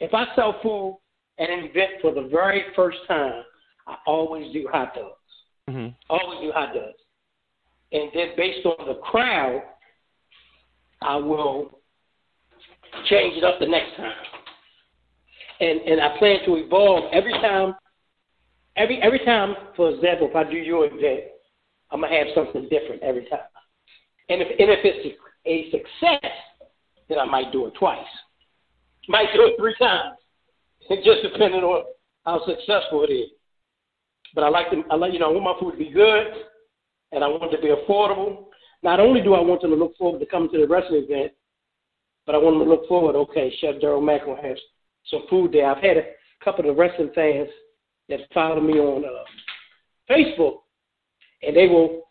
[0.00, 0.98] if I sell food
[1.38, 3.42] at an event for the very first time,
[3.86, 5.16] I always do hot dogs.
[5.68, 5.94] Mm-hmm.
[6.10, 6.98] Always do hot dogs.
[7.92, 9.62] And then based on the crowd,
[11.02, 11.78] I will
[13.08, 14.12] change it up the next time.
[15.60, 17.74] And and I plan to evolve every time.
[18.76, 21.31] Every every time, for example, if I do your event,
[21.92, 23.40] I'm gonna have something different every time.
[24.28, 26.32] And if and if it's a success,
[27.08, 27.98] then I might do it twice.
[29.08, 30.16] Might do it three times.
[30.88, 31.84] It just depending on
[32.24, 33.30] how successful it is.
[34.34, 36.26] But I like to, I like, you know, I want my food to be good,
[37.12, 38.46] and I want it to be affordable.
[38.82, 41.32] Not only do I want them to look forward to coming to the wrestling event,
[42.24, 43.14] but I want them to look forward.
[43.14, 44.56] Okay, Chef Daryl Mack will have
[45.10, 45.70] some food there.
[45.70, 46.04] I've had a
[46.42, 47.48] couple of wrestling fans
[48.08, 50.61] that follow me on uh, Facebook,
[51.42, 52.02] and they will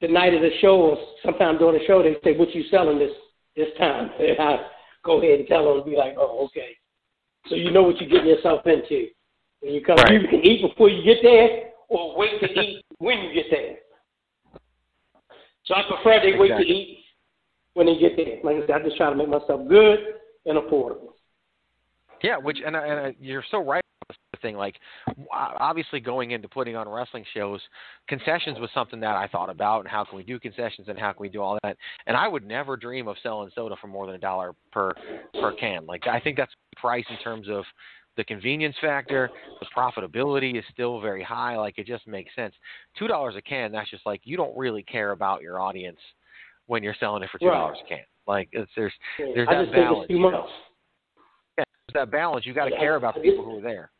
[0.00, 2.98] the night of the show or sometime during the show they say, "What you selling
[2.98, 3.12] this
[3.56, 4.66] this time?" And I
[5.04, 6.76] go ahead and tell them to be like, "Oh, okay."
[7.48, 9.08] So you know what you're getting yourself into.
[9.60, 13.18] When you come, you can eat before you get there, or wait to eat when
[13.20, 13.76] you get there.
[15.64, 17.04] So I prefer they wait to eat
[17.74, 18.38] when they get there.
[18.44, 19.98] Like I said, I just try to make myself good
[20.44, 21.12] and affordable.
[22.22, 23.82] Yeah, which and, I- and I- you're so right
[24.46, 24.56] thing.
[24.56, 24.76] Like,
[25.08, 25.14] uh,
[25.58, 27.60] obviously, going into putting on wrestling shows,
[28.08, 31.12] concessions was something that I thought about, and how can we do concessions, and how
[31.12, 31.76] can we do all that.
[32.06, 34.92] And I would never dream of selling soda for more than a dollar per
[35.40, 35.86] per can.
[35.86, 37.64] Like, I think that's price in terms of
[38.16, 39.30] the convenience factor.
[39.60, 41.56] The profitability is still very high.
[41.56, 42.54] Like, it just makes sense.
[42.98, 43.72] Two dollars a can.
[43.72, 45.98] That's just like you don't really care about your audience
[46.66, 48.04] when you're selling it for two dollars a can.
[48.26, 50.04] Like, it's, there's there's I that just think balance.
[50.04, 50.32] it's too you much.
[50.32, 50.46] know?
[51.58, 52.44] Yeah, that balance.
[52.44, 53.90] You got to care about the people who are there.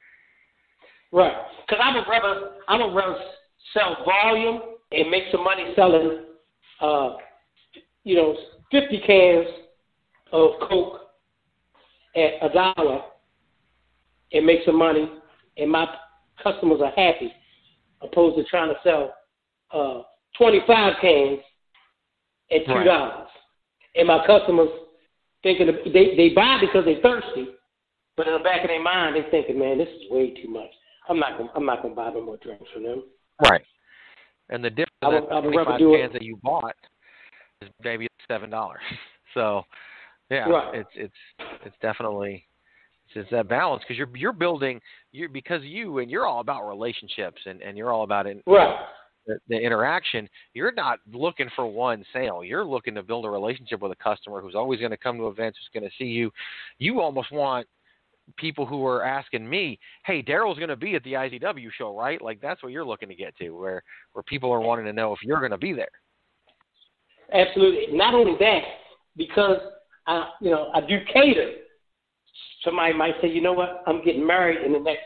[1.13, 1.35] Right.
[1.67, 3.19] Because I would rather I would rather
[3.73, 4.61] sell volume
[4.93, 6.25] and make some money selling,
[6.81, 7.17] uh,
[8.05, 8.37] you know,
[8.71, 9.47] fifty cans
[10.33, 11.01] of Coke
[12.15, 13.03] at a dollar
[14.33, 15.11] and make some money,
[15.57, 15.87] and my
[16.43, 17.33] customers are happy,
[18.03, 19.15] opposed to trying to sell
[19.73, 20.03] uh,
[20.39, 21.41] 25 cans
[22.51, 22.85] at two Right.
[22.85, 23.29] dollars,
[23.95, 24.69] and my customers
[25.43, 27.49] thinking they they buy because they're thirsty,
[28.17, 30.71] but in the back of their mind they're thinking, man, this is way too much.
[31.09, 33.05] I'm not gonna I'm not gonna buy no more drinks from them.
[33.49, 33.65] Right.
[34.49, 36.37] And the difference I would- that I would rather 25 do it- cans that you
[36.43, 36.75] bought
[37.63, 38.81] is maybe seven dollars.
[39.35, 39.65] So,
[40.31, 40.75] yeah, Right.
[40.77, 42.47] it's it's it's definitely
[43.09, 44.81] it's, it's that balance because you're you're building
[45.13, 48.43] you because you and you're all about relationships and and you're all about it.
[48.47, 48.75] Right.
[49.27, 52.43] The, the interaction, you're not looking for one sale.
[52.43, 55.27] You're looking to build a relationship with a customer who's always going to come to
[55.27, 56.31] events, who's going to see you.
[56.79, 57.67] You almost want
[58.37, 62.21] people who are asking me, "Hey, Daryl's going to be at the IZW show, right?"
[62.21, 65.13] Like that's what you're looking to get to, where where people are wanting to know
[65.13, 65.89] if you're going to be there.
[67.33, 67.97] Absolutely.
[67.97, 68.63] Not only that,
[69.17, 69.59] because
[70.07, 71.53] I, you know, I do cater.
[72.63, 75.05] Somebody might say, you know what, I'm getting married in the next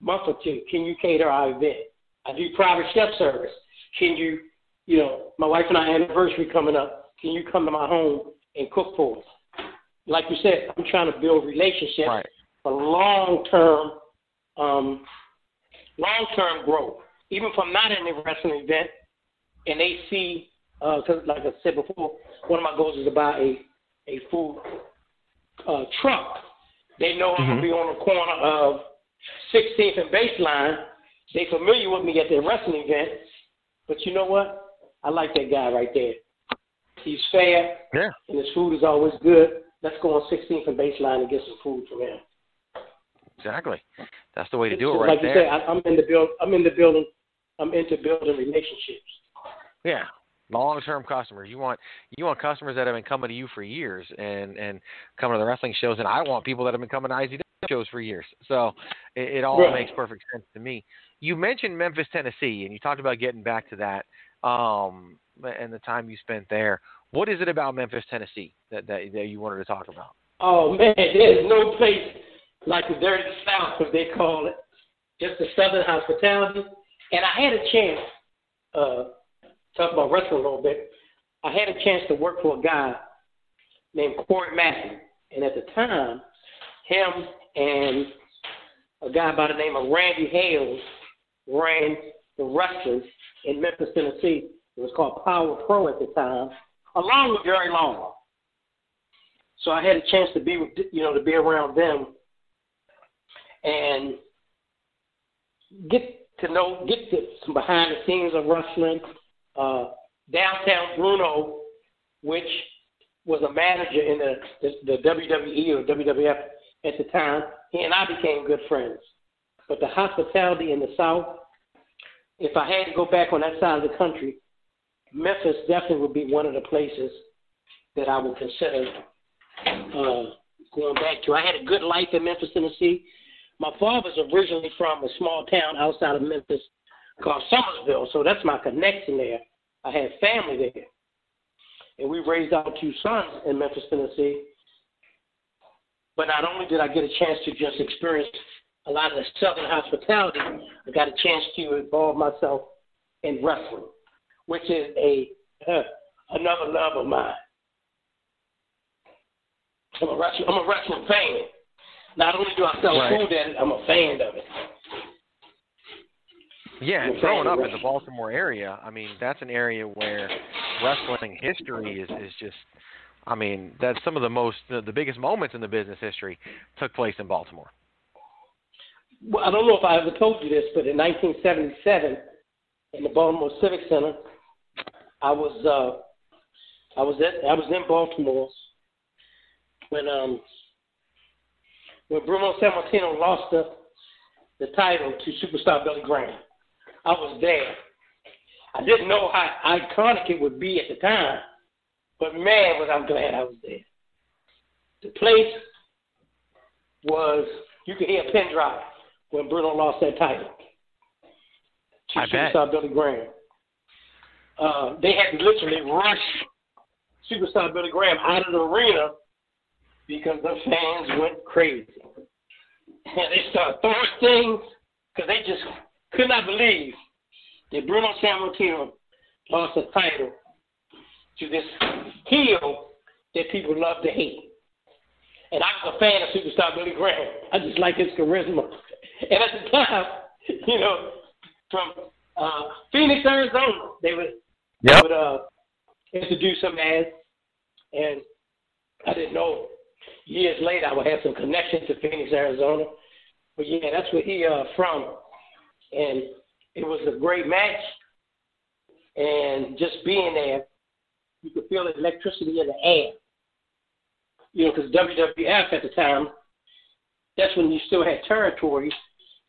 [0.00, 0.60] month or two.
[0.70, 1.76] Can you cater our event?
[2.26, 3.50] I do private chef service.
[3.98, 4.40] Can you,
[4.86, 7.12] you know, my wife and I anniversary coming up.
[7.20, 9.24] Can you come to my home and cook for us?
[10.06, 12.08] Like you said, I'm trying to build relationships
[12.62, 13.90] for long term,
[14.56, 15.04] um,
[15.98, 16.98] long term growth.
[17.30, 18.88] Even if I'm not in a wrestling event,
[19.66, 20.48] and they see,
[20.78, 22.12] because like I said before,
[22.48, 23.60] one of my goals is to buy a
[24.08, 24.60] a food
[25.66, 26.38] uh, truck.
[26.98, 28.80] They know I'm gonna be on the corner of
[29.54, 30.84] 16th and Baseline.
[31.34, 33.20] They familiar with me at their wrestling event,
[33.88, 34.58] but you know what?
[35.02, 36.14] I like that guy right there.
[37.02, 38.10] He's fair, Yeah.
[38.28, 39.62] and his food is always good.
[39.82, 42.18] Let's go on 16th and Baseline and get some food from him.
[43.44, 43.82] Exactly.
[44.34, 45.44] That's the way to do it right like there.
[45.44, 46.28] you said, I'm in the build.
[46.40, 47.04] I'm in the building.
[47.58, 49.02] I'm into building relationships.
[49.84, 50.04] Yeah,
[50.50, 51.48] long term customers.
[51.50, 51.78] You want
[52.16, 54.80] you want customers that have been coming to you for years and and
[55.20, 57.40] coming to the wrestling shows, and I want people that have been coming to IZW
[57.68, 58.24] shows for years.
[58.48, 58.72] So
[59.14, 59.72] it, it all Right.
[59.72, 60.84] makes perfect sense to me.
[61.20, 64.06] You mentioned Memphis, Tennessee, and you talked about getting back to that
[64.46, 66.80] um, and the time you spent there.
[67.12, 70.12] What is it about Memphis, Tennessee that that, that you wanted to talk about?
[70.40, 72.02] Oh man, there's no place
[72.66, 74.54] like the dirty South, as they call it.
[75.20, 76.64] Just the Southern hospitality.
[77.12, 78.00] And I had a chance,
[78.74, 79.04] uh,
[79.76, 80.90] talk about wrestling a little bit.
[81.44, 82.94] I had a chance to work for a guy
[83.94, 84.98] named Corey Maclin,
[85.34, 86.22] and at the time,
[86.86, 88.06] him and
[89.02, 90.80] a guy by the name of Randy Hales
[91.48, 91.96] ran
[92.38, 93.02] the wrestlers
[93.44, 94.48] in Memphis, Tennessee.
[94.76, 96.50] It was called Power Pro at the time,
[96.94, 98.12] along with Jerry Long.
[99.58, 102.14] So I had a chance to be with, you know, to be around them
[103.64, 104.14] and
[105.90, 109.00] get to know, get to some behind the scenes of wrestling.
[109.56, 109.90] Uh,
[110.32, 111.60] Downtown Bruno,
[112.22, 112.44] which
[113.24, 116.38] was a manager in the, the, the WWE or WWF
[116.84, 118.98] at the time, he and I became good friends.
[119.68, 121.38] But the hospitality in the South,
[122.38, 124.36] if I had to go back on that side of the country,
[125.12, 127.10] Memphis definitely would be one of the places
[127.94, 128.86] that I would consider
[129.66, 130.22] uh,
[130.74, 131.34] going back to.
[131.34, 133.04] I had a good life in Memphis, Tennessee.
[133.62, 136.60] My father's originally from a small town outside of Memphis
[137.22, 139.38] called Somerville, so that's my connection there.
[139.84, 140.84] I had family there.
[142.00, 144.46] And we raised our two sons in Memphis, Tennessee.
[146.16, 148.26] But not only did I get a chance to just experience
[148.88, 152.62] a lot of the Southern hospitality, I got a chance to involve myself
[153.22, 153.84] in wrestling,
[154.46, 155.30] which is a
[155.68, 155.82] uh,
[156.30, 157.32] another love of mine.
[160.00, 161.61] I'm a wrestling, I'm a wrestling fan.
[162.16, 163.18] Not only do I sell Right.
[163.18, 164.44] food at it, I'm a fan of it.
[166.80, 167.78] Yeah, and growing up in the.
[167.78, 170.28] Baltimore area, I mean, that's an area where
[170.82, 172.56] wrestling history is is just.
[173.24, 176.38] I mean, that's some of the most the, the biggest moments in the business history
[176.78, 177.70] took place in Baltimore.
[179.24, 182.16] Well, I don't know if I ever told you this, but in 1977,
[182.94, 184.14] in the Baltimore Civic Center,
[185.22, 188.48] I was uh, I was at I was in Baltimore
[189.90, 190.40] when um
[192.12, 193.70] when Bruno Sammartino lost the
[194.60, 196.38] the title to Superstar Billy Graham.
[197.06, 197.74] I was there.
[198.74, 201.40] I didn't know how iconic it would be at the time,
[202.20, 203.80] but man, was I glad I was there.
[205.02, 205.52] The place
[207.04, 207.46] was
[207.86, 208.82] you could hear a pin drop
[209.30, 210.50] when Bruno lost that title
[212.10, 212.54] to I bet.
[212.54, 213.28] Superstar Billy Graham.
[214.58, 216.18] Uh, they had to literally rush
[217.30, 219.08] Superstar Billy Graham out of the arena
[220.18, 221.92] because the fans went crazy.
[223.04, 224.60] And they started throwing things
[225.14, 225.62] because they just
[226.12, 226.94] could not believe
[227.72, 228.92] that Bruno Sammartino
[229.50, 230.32] lost a title
[231.38, 231.64] to this
[232.26, 232.90] heel
[233.34, 234.50] that people love to hate.
[235.50, 237.28] And I was a fan of Superstar Billy Graham.
[237.52, 238.70] I just like his charisma.
[239.30, 240.04] And at the time,
[240.66, 241.10] you know,
[241.70, 241.92] from
[242.36, 243.92] uh, Phoenix, Arizona.
[244.02, 244.34] They would
[244.84, 244.96] Yep.
[244.96, 245.38] they would uh,
[246.12, 247.06] introduce some ads,
[247.92, 248.20] and
[249.06, 249.68] I didn't know.
[250.26, 252.84] Years later, I would have some connection to Phoenix, Arizona.
[253.56, 255.16] But yeah, that's where he uh from,
[255.92, 256.22] and
[256.74, 257.80] it was a great match.
[259.16, 260.64] And just being there,
[261.42, 263.12] you could feel the electricity in the air.
[264.54, 266.28] You know, because WWF at the time,
[267.36, 268.92] that's when you still had territory,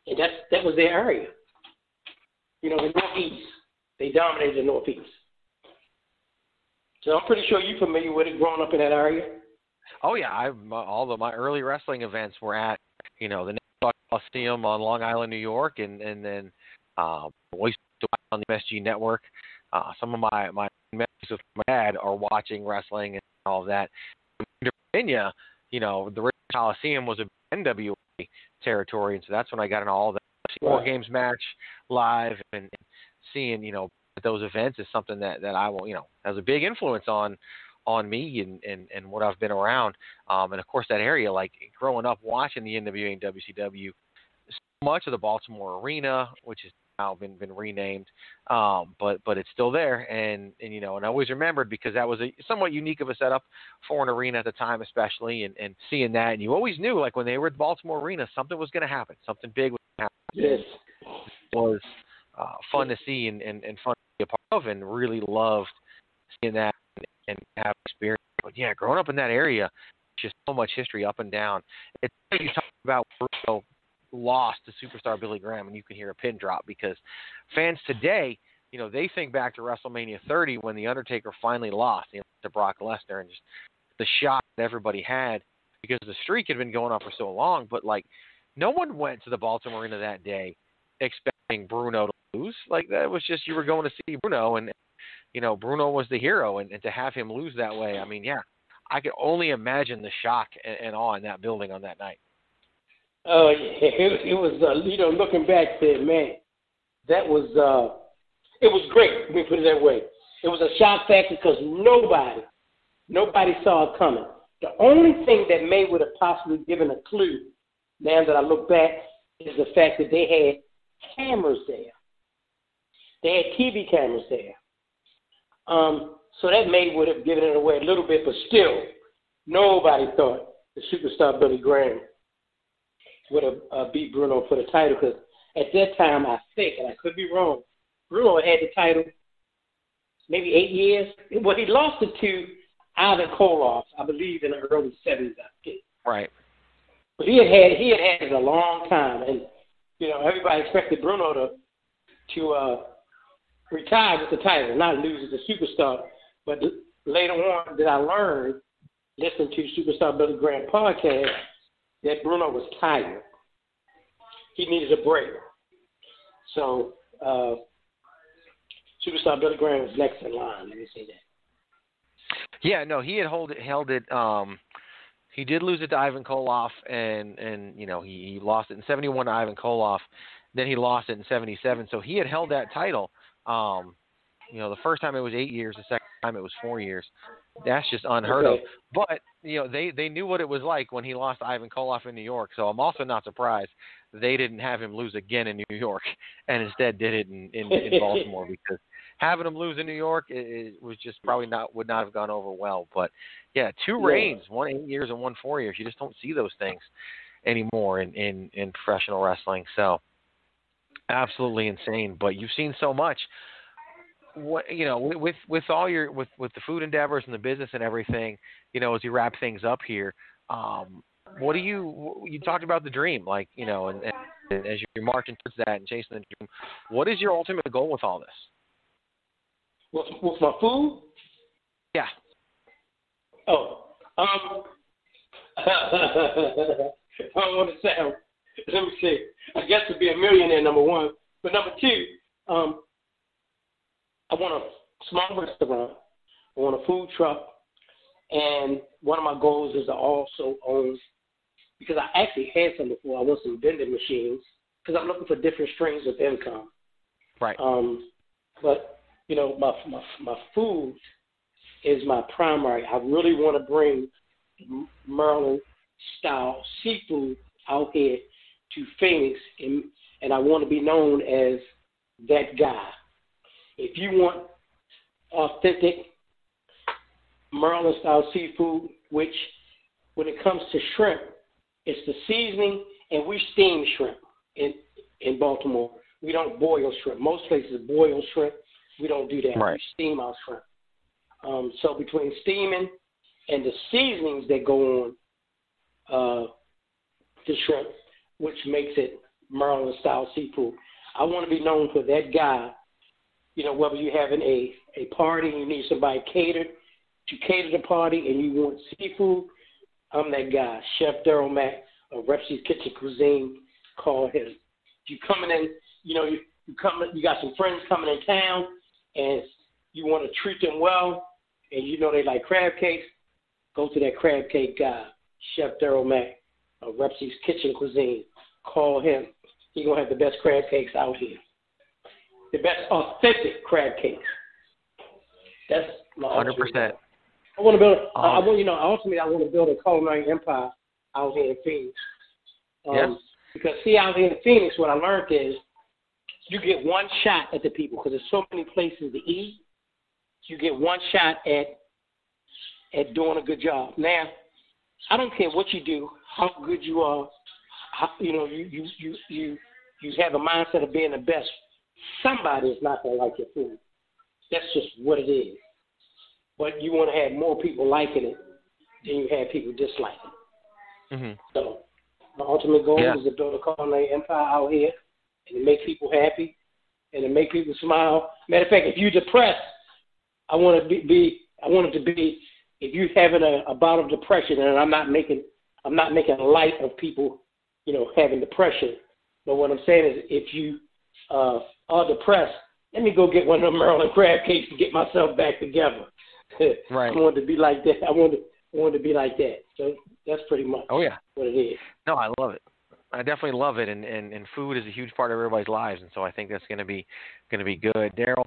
[0.06, 1.28] and that's that was their area.
[2.62, 3.46] You know, the Northeast.
[3.98, 5.08] They dominated the Northeast.
[7.02, 9.38] So I'm pretty sure you're familiar with it, growing up in that area.
[10.02, 12.78] Oh yeah, I my- all of my early wrestling events were at
[13.18, 16.50] you know the Nassau Coliseum on Long Island, New York, and and then
[16.96, 17.30] um,
[18.32, 19.22] on the MSG Network.
[19.72, 23.66] Uh, some of my my memories with my dad are watching wrestling and all of
[23.66, 23.90] that.
[24.62, 25.32] In Virginia,
[25.70, 27.94] you know, the Coliseum was a NWA
[28.62, 30.20] territory, and so that's when I got into all that.
[30.60, 30.86] War Right.
[30.86, 31.42] Games match
[31.88, 32.86] live and, and
[33.32, 33.88] seeing you know
[34.22, 37.36] those events is something that that I will you know has a big influence on
[37.86, 39.96] on me and and and what I've been around.
[40.28, 43.90] Um, and of course that area, like growing up watching the NWA and WCW,
[44.48, 48.06] so much of the Baltimore arena, which has now been been renamed,
[48.50, 50.10] um, but but it's still there.
[50.10, 53.10] And and you know, and I always remembered because that was a somewhat unique of
[53.10, 53.42] a setup
[53.88, 56.98] for an arena at the time, especially, and and seeing that, and you always knew
[56.98, 59.72] like when they were at the Baltimore arena, something was going to happen, something big
[59.72, 60.60] was going to happen Yes.
[61.52, 61.80] was
[62.36, 65.22] uh, fun to see and, and, and fun to be a part of, and really
[65.26, 65.68] loved
[66.40, 66.74] seeing that
[67.28, 68.22] and, have experience.
[68.42, 69.70] But yeah, growing up in that area,
[70.18, 71.62] just so much history up and down.
[72.02, 73.62] It's like you talk about Bruno
[74.12, 76.96] lost to superstar Billy Graham, and you can hear a pin drop because
[77.54, 78.38] fans today,
[78.72, 82.24] you know, they think back to WrestleMania 30 when the Undertaker finally lost you know,
[82.42, 83.42] to Brock Lesnar, and just
[83.98, 85.42] the shock that everybody had
[85.82, 87.66] because the streak had been going on for so long.
[87.70, 88.04] But like,
[88.56, 90.56] no one went to the Baltimore Arena that day
[91.00, 92.56] expecting Bruno to lose.
[92.68, 94.70] Like that was just you were going to see Bruno, and
[95.34, 98.04] you know Bruno was the hero, and, and to have him lose that way, I
[98.06, 98.40] mean, yeah,
[98.90, 102.18] I could only imagine the shock and, and awe in that building on that night.
[103.26, 103.88] Oh, yeah.
[103.88, 106.34] It, it was, uh, you know, looking back there, man,
[107.08, 107.96] that was, uh,
[108.60, 109.12] it was great.
[109.26, 110.02] Let me put it that way.
[110.42, 112.42] It was a shock factor because nobody,
[113.08, 114.26] nobody saw it coming.
[114.60, 117.46] The only thing that may would have possibly given a clue,
[118.00, 118.90] now that I look back,
[119.40, 121.92] is the fact that they had cameras there.
[123.22, 124.52] They had TV cameras there.
[125.66, 128.82] Um, so that may would have given it away a little bit, but still,
[129.46, 132.00] nobody thought the superstar Billy Graham
[133.30, 135.16] would have uh, beat Bruno for the title because
[135.56, 137.62] at that time, I think, and I could be wrong,
[138.10, 139.04] Bruno had the title
[140.28, 141.12] maybe eight years.
[141.42, 142.46] Well, he lost it to
[142.96, 145.36] Ivan Koloff, I believe, in the early seventies.
[145.38, 145.80] I think.
[146.06, 146.30] Right.
[147.18, 149.42] But he had had he had had it a long time, and
[149.98, 151.48] you know everybody expected Bruno to
[152.34, 152.76] to uh,
[153.70, 156.02] retire with the title, not lose as a superstar.
[156.46, 156.60] But
[157.06, 158.60] later on, that I learned
[159.18, 161.30] listening to Superstar Billy Graham podcast
[162.02, 163.22] that Bruno was tired.
[164.56, 165.30] He needed a break.
[166.54, 166.94] So
[167.24, 167.54] uh,
[169.06, 170.68] Superstar Billy Graham was next in line.
[170.68, 171.12] Let me say that.
[172.62, 174.10] Yeah, no, he had hold it, held it.
[174.10, 174.58] Um,
[175.34, 178.74] he did lose it to Ivan Koloff, and and you know he, he lost it
[178.74, 179.98] in '71 to Ivan Koloff.
[180.54, 181.88] Then he lost it in '77.
[181.90, 183.10] So he had held that title.
[183.46, 183.94] Um,
[184.50, 185.76] you know, the first time it was eight years.
[185.76, 187.04] The second time it was four years.
[187.64, 188.62] That's just unheard Okay.
[188.62, 188.68] of.
[188.92, 192.06] But you know, they they knew what it was like when he lost Ivan Koloff
[192.06, 192.50] in New York.
[192.56, 193.70] So I'm also not surprised
[194.12, 196.02] they didn't have him lose again in New York,
[196.48, 198.78] and instead did it in in, in Baltimore because
[199.18, 202.12] having him lose in New York it, it was just probably not would not have
[202.12, 202.88] gone over well.
[202.94, 203.10] But
[203.54, 204.06] yeah, two Yeah.
[204.06, 205.76] reigns, one eight years and one four years.
[205.78, 206.80] You just don't see those things
[207.46, 209.64] anymore in in, in professional wrestling.
[209.76, 210.00] So
[211.08, 212.16] absolutely insane.
[212.18, 213.18] But you've seen so much.
[214.34, 217.38] What you know with with, with all your with with the food endeavors and the
[217.38, 218.36] business and everything,
[218.72, 220.14] you know, as you wrap things up here.
[220.50, 221.02] Um,
[221.38, 224.00] what do you you talked about the dream, like you know, and,
[224.50, 226.48] and as you're marching towards that and chasing the dream,
[226.90, 228.28] what is your ultimate goal with all this?
[229.92, 231.02] With, with my food?
[231.94, 232.06] Yeah.
[233.46, 233.84] Oh,
[234.18, 234.64] um,
[235.56, 235.62] I
[237.36, 238.14] don't want to sound.
[238.72, 239.26] Let me see.
[239.56, 241.10] I guess to be a millionaire, number one.
[241.42, 242.04] But number two,
[242.48, 242.80] um,
[244.30, 244.68] I want a
[245.10, 245.92] small restaurant.
[246.56, 247.46] I want a food truck,
[248.30, 250.98] and one of my goals is to also own.
[251.78, 253.18] Because I actually had some before.
[253.18, 254.40] I want some vending machines
[254.84, 256.70] because I'm looking for different streams of income.
[257.40, 257.56] Right.
[257.58, 258.10] Um,
[258.62, 260.96] but you know, my my my food
[261.84, 262.84] is my primary.
[262.86, 264.08] I really want to bring
[265.06, 265.60] Maryland
[266.18, 267.36] style seafood
[267.68, 268.18] out here
[268.74, 269.84] to Phoenix, and
[270.22, 271.60] and I want to be known as
[272.28, 272.88] that guy.
[273.76, 274.46] If you want
[275.32, 276.06] authentic
[277.52, 279.34] Maryland style seafood, which
[280.14, 281.20] when it comes to shrimp,
[281.86, 284.18] it's the seasoning, and we steam shrimp
[284.56, 284.74] in
[285.20, 285.90] in Baltimore.
[286.22, 287.20] We don't boil shrimp.
[287.20, 288.54] Most places boil shrimp.
[289.00, 289.58] We don't do that.
[289.58, 289.74] Right.
[289.74, 290.62] We steam our shrimp.
[291.46, 292.88] Um, so between steaming
[293.48, 295.16] and the seasonings that go on
[296.10, 296.46] uh,
[297.46, 297.88] the shrimp,
[298.38, 299.20] which makes it
[299.50, 300.74] Maryland style seafood,
[301.18, 302.70] I want to be known for that guy.
[303.54, 306.68] You know, whether you're having a a party, and you need somebody catered
[307.28, 309.44] to cater the party, and you want seafood.
[310.12, 313.60] I'm that guy, Chef Daryl Mack of Repsy's Kitchen Cuisine.
[313.96, 314.56] Call him.
[315.06, 315.70] You coming in,
[316.02, 318.66] you know, you you coming, you got some friends coming in town,
[319.16, 319.42] and
[319.92, 321.28] you want to treat them well,
[321.70, 323.04] and you know they like crab cakes.
[323.76, 325.06] Go to that crab cake guy,
[325.54, 326.38] Chef Daryl Mack
[326.86, 328.24] of Repsy's Kitchen Cuisine.
[328.64, 329.26] Call him.
[329.72, 331.36] He gonna have the best crab cakes out here.
[332.52, 334.22] The best authentic crab cakes.
[335.68, 336.94] That's my Hundred ultimate percent.
[337.58, 337.98] I want to build.
[338.16, 338.74] I I Um, want you know.
[338.74, 340.70] Ultimately, I want to build a culinary empire
[341.16, 341.98] out here in Phoenix.
[342.86, 343.14] Um, Yeah.
[343.54, 345.54] Because see, out here in Phoenix, what I learned is
[346.48, 349.60] you get one shot at the people because there's so many places to eat.
[350.46, 351.78] You get one shot at
[352.92, 353.94] at doing a good job.
[353.96, 354.24] Now,
[355.10, 357.28] I don't care what you do, how good you are.
[357.92, 359.58] How, you know, you you you you
[360.02, 361.48] you have a mindset of being the best.
[362.22, 363.78] Somebody is not gonna like your food.
[364.50, 365.56] That's just what it is
[366.58, 368.36] but you want to have more people liking it
[369.04, 370.30] than you have people disliking.
[371.10, 371.18] It.
[371.18, 371.80] hmm So
[372.38, 373.16] my ultimate goal Yeah.
[373.16, 374.92] is to build a culinary empire out here
[375.48, 376.56] and to make people happy
[377.12, 378.30] and to make people smile.
[378.48, 379.62] Matter of fact, if you're depressed,
[380.48, 382.42] I want to be, be I want it to be
[382.84, 385.42] if you're having a, a bout of depression, and I'm not making
[385.84, 387.42] I'm not making light of people,
[387.86, 388.96] you know, having depression.
[389.46, 390.78] But what I'm saying is, if you
[391.30, 392.54] uh, are depressed,
[392.92, 396.06] let me go get one of them Maryland crab cakes to get myself back together.
[396.88, 397.12] Right.
[397.12, 397.96] I want to be like that.
[398.06, 399.64] I want to I want to be like that.
[399.76, 401.16] So that's pretty much Oh yeah.
[401.34, 401.78] what it is.
[402.06, 402.62] No, I love it.
[403.12, 406.00] I definitely love it, and, and and food is a huge part of everybody's lives,
[406.00, 407.04] and so I think that's going to be
[407.50, 408.14] going to be good.
[408.16, 408.44] Daryl,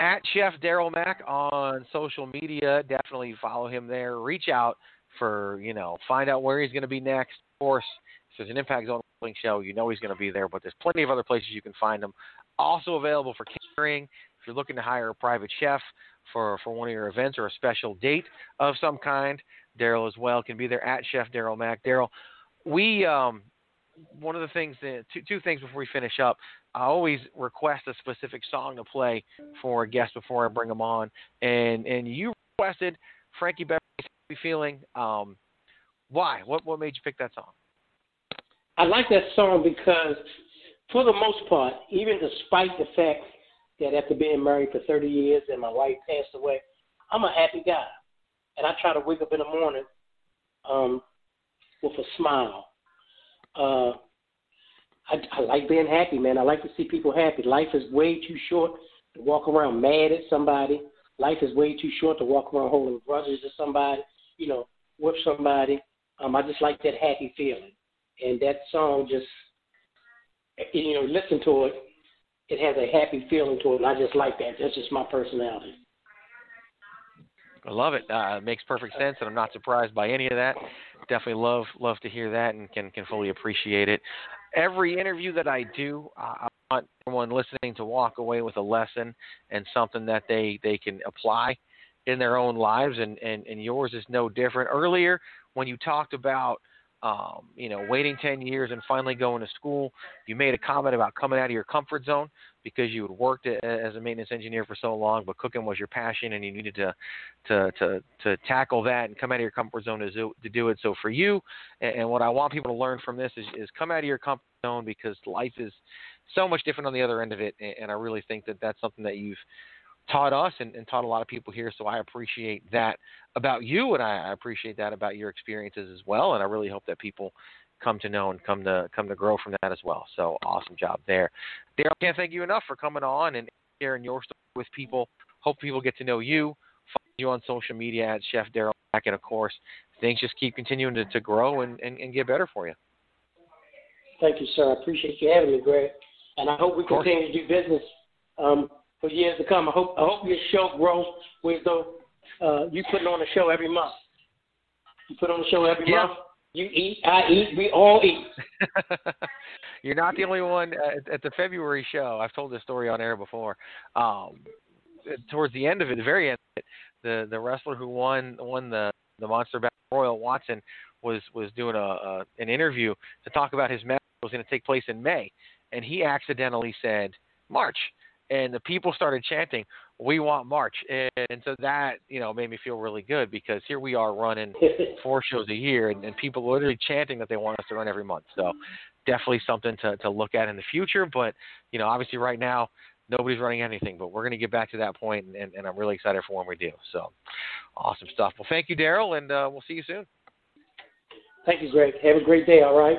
[0.00, 4.20] at Chef Daryl Mack on social media, definitely follow him there.
[4.20, 4.76] Reach out
[5.18, 7.34] for you know find out where he's going to be next.
[7.54, 7.84] Of course,
[8.30, 10.62] if there's an Impact Zone Wrestling show, you know he's going to be there, but
[10.62, 12.12] there's plenty of other places you can find him.
[12.58, 13.46] Also available for
[13.76, 14.04] catering.
[14.04, 15.80] If you're looking to hire a private chef
[16.32, 18.24] for for one of your events or a special date
[18.60, 19.40] of some kind,
[19.78, 21.82] Daryl as well can be there at Chef Daryl Mack.
[21.84, 22.08] Daryl,
[22.64, 23.42] we um
[24.20, 26.36] one of the things that two two things before we finish up.
[26.74, 29.24] I always request a specific song to play
[29.62, 31.10] for a guest before I bring them on,
[31.42, 32.96] and and you requested
[33.38, 35.36] Frankie Beverly's "Happy Feeling." Um,
[36.10, 36.42] why?
[36.44, 37.50] What what made you pick that song?
[38.76, 40.16] I like that song because,
[40.92, 43.24] for the most part, even despite the fact
[43.80, 46.60] that after being married for 30 years and my wife passed away,
[47.10, 47.86] I'm a happy guy,
[48.56, 49.84] and I try to wake up in the morning
[50.68, 51.02] um,
[51.82, 52.66] with a smile.
[53.56, 53.92] Uh,
[55.10, 56.38] I, I like being happy, man.
[56.38, 57.42] I like to see people happy.
[57.42, 58.72] Life is way too short
[59.14, 60.82] to walk around mad at somebody.
[61.18, 64.02] Life is way too short to walk around holding grudges to somebody,
[64.36, 64.68] you know,
[64.98, 65.80] with somebody.
[66.22, 67.72] Um, I just like that happy feeling.
[68.24, 69.26] And that song just,
[70.72, 71.74] you know, listen to it.
[72.48, 74.52] It has a happy feeling to it, and I just like that.
[74.58, 75.74] That's just my personality.
[77.66, 78.04] I love it.
[78.10, 80.56] Uh, it makes perfect sense, and I'm not surprised by any of that.
[81.08, 84.00] Definitely love love to hear that, and can can fully appreciate it.
[84.54, 89.14] Every interview that I do, I want everyone listening to walk away with a lesson
[89.50, 91.56] and something that they they can apply
[92.06, 94.68] in their own lives, and and and yours is no different.
[94.72, 95.20] Earlier,
[95.54, 96.60] when you talked about
[97.02, 99.92] um, you know, waiting 10 years and finally going to school.
[100.26, 102.28] You made a comment about coming out of your comfort zone
[102.64, 105.88] because you had worked as a maintenance engineer for so long, but cooking was your
[105.88, 106.94] passion and you needed to,
[107.46, 110.48] to, to, to tackle that and come out of your comfort zone to do, to
[110.48, 110.78] do it.
[110.82, 111.40] So for you,
[111.80, 114.18] and, what I want people to learn from this is, is come out of your
[114.18, 115.72] comfort zone because life is
[116.34, 117.54] so much different on the other end of it.
[117.60, 119.38] And, I really think that that's something that you've
[120.10, 121.72] taught us and, and taught a lot of people here.
[121.76, 122.98] So I appreciate that
[123.36, 126.34] about you, and I appreciate that about your experiences as well.
[126.34, 127.32] And I really hope that people
[127.82, 130.06] come to know and come to come to grow from that as well.
[130.16, 131.30] So awesome job there,
[131.78, 131.92] Daryl.
[132.00, 133.48] Can't thank you enough for coming on and
[133.80, 135.08] sharing your story with people.
[135.40, 136.48] Hope people get to know you.
[136.92, 139.52] Find you on social media at Chef Daryl Mack, and of course,
[140.00, 142.74] things just keep continuing to, to grow and, and, and get better for you.
[144.20, 144.74] Thank you, sir.
[144.76, 145.90] I appreciate you having me, Greg.
[146.38, 147.82] And I hope we continue to do business
[148.38, 148.68] um,
[149.00, 149.68] for years to come.
[149.68, 151.06] I hope I hope your show grows
[151.42, 151.94] with though
[152.40, 153.94] uh, you putting on a show every month.
[155.08, 156.06] You put on a show every Yeah.
[156.06, 156.18] month.
[156.54, 158.26] You eat, I eat, we all eat.
[159.82, 162.18] You're not the only one at, at the February show.
[162.20, 163.56] I've told this story on air before.
[163.94, 164.40] Um,
[165.30, 166.64] towards the end of it, the very end of it,
[167.02, 170.60] the the wrestler who won won the the Monster Battle Royal Watson
[171.02, 172.94] was was doing a, a an interview
[173.24, 175.30] to talk about his match that was going to take place in May,
[175.72, 177.12] and he accidentally said
[177.48, 177.78] March,
[178.30, 179.64] and the people started chanting,
[179.98, 183.80] "We want March," and, so that you know made me feel really good because here
[183.80, 184.52] we are running
[185.02, 187.88] four shows a year, and, and people literally chanting that they want us to run
[187.88, 188.24] every month.
[188.36, 188.52] So
[189.06, 191.06] definitely something to to look at in the future.
[191.06, 191.34] But
[191.72, 192.68] you know, obviously right now
[193.08, 195.66] nobody's running anything, but we're going to get back to that point, and, and, and
[195.66, 196.70] I'm really excited for when we do.
[196.92, 197.12] So
[197.76, 198.34] awesome stuff.
[198.38, 200.06] Well, thank you, Daryl, and uh, we'll see you soon.
[201.46, 201.94] Thank you, Greg.
[202.02, 202.98] Have a great day, all right?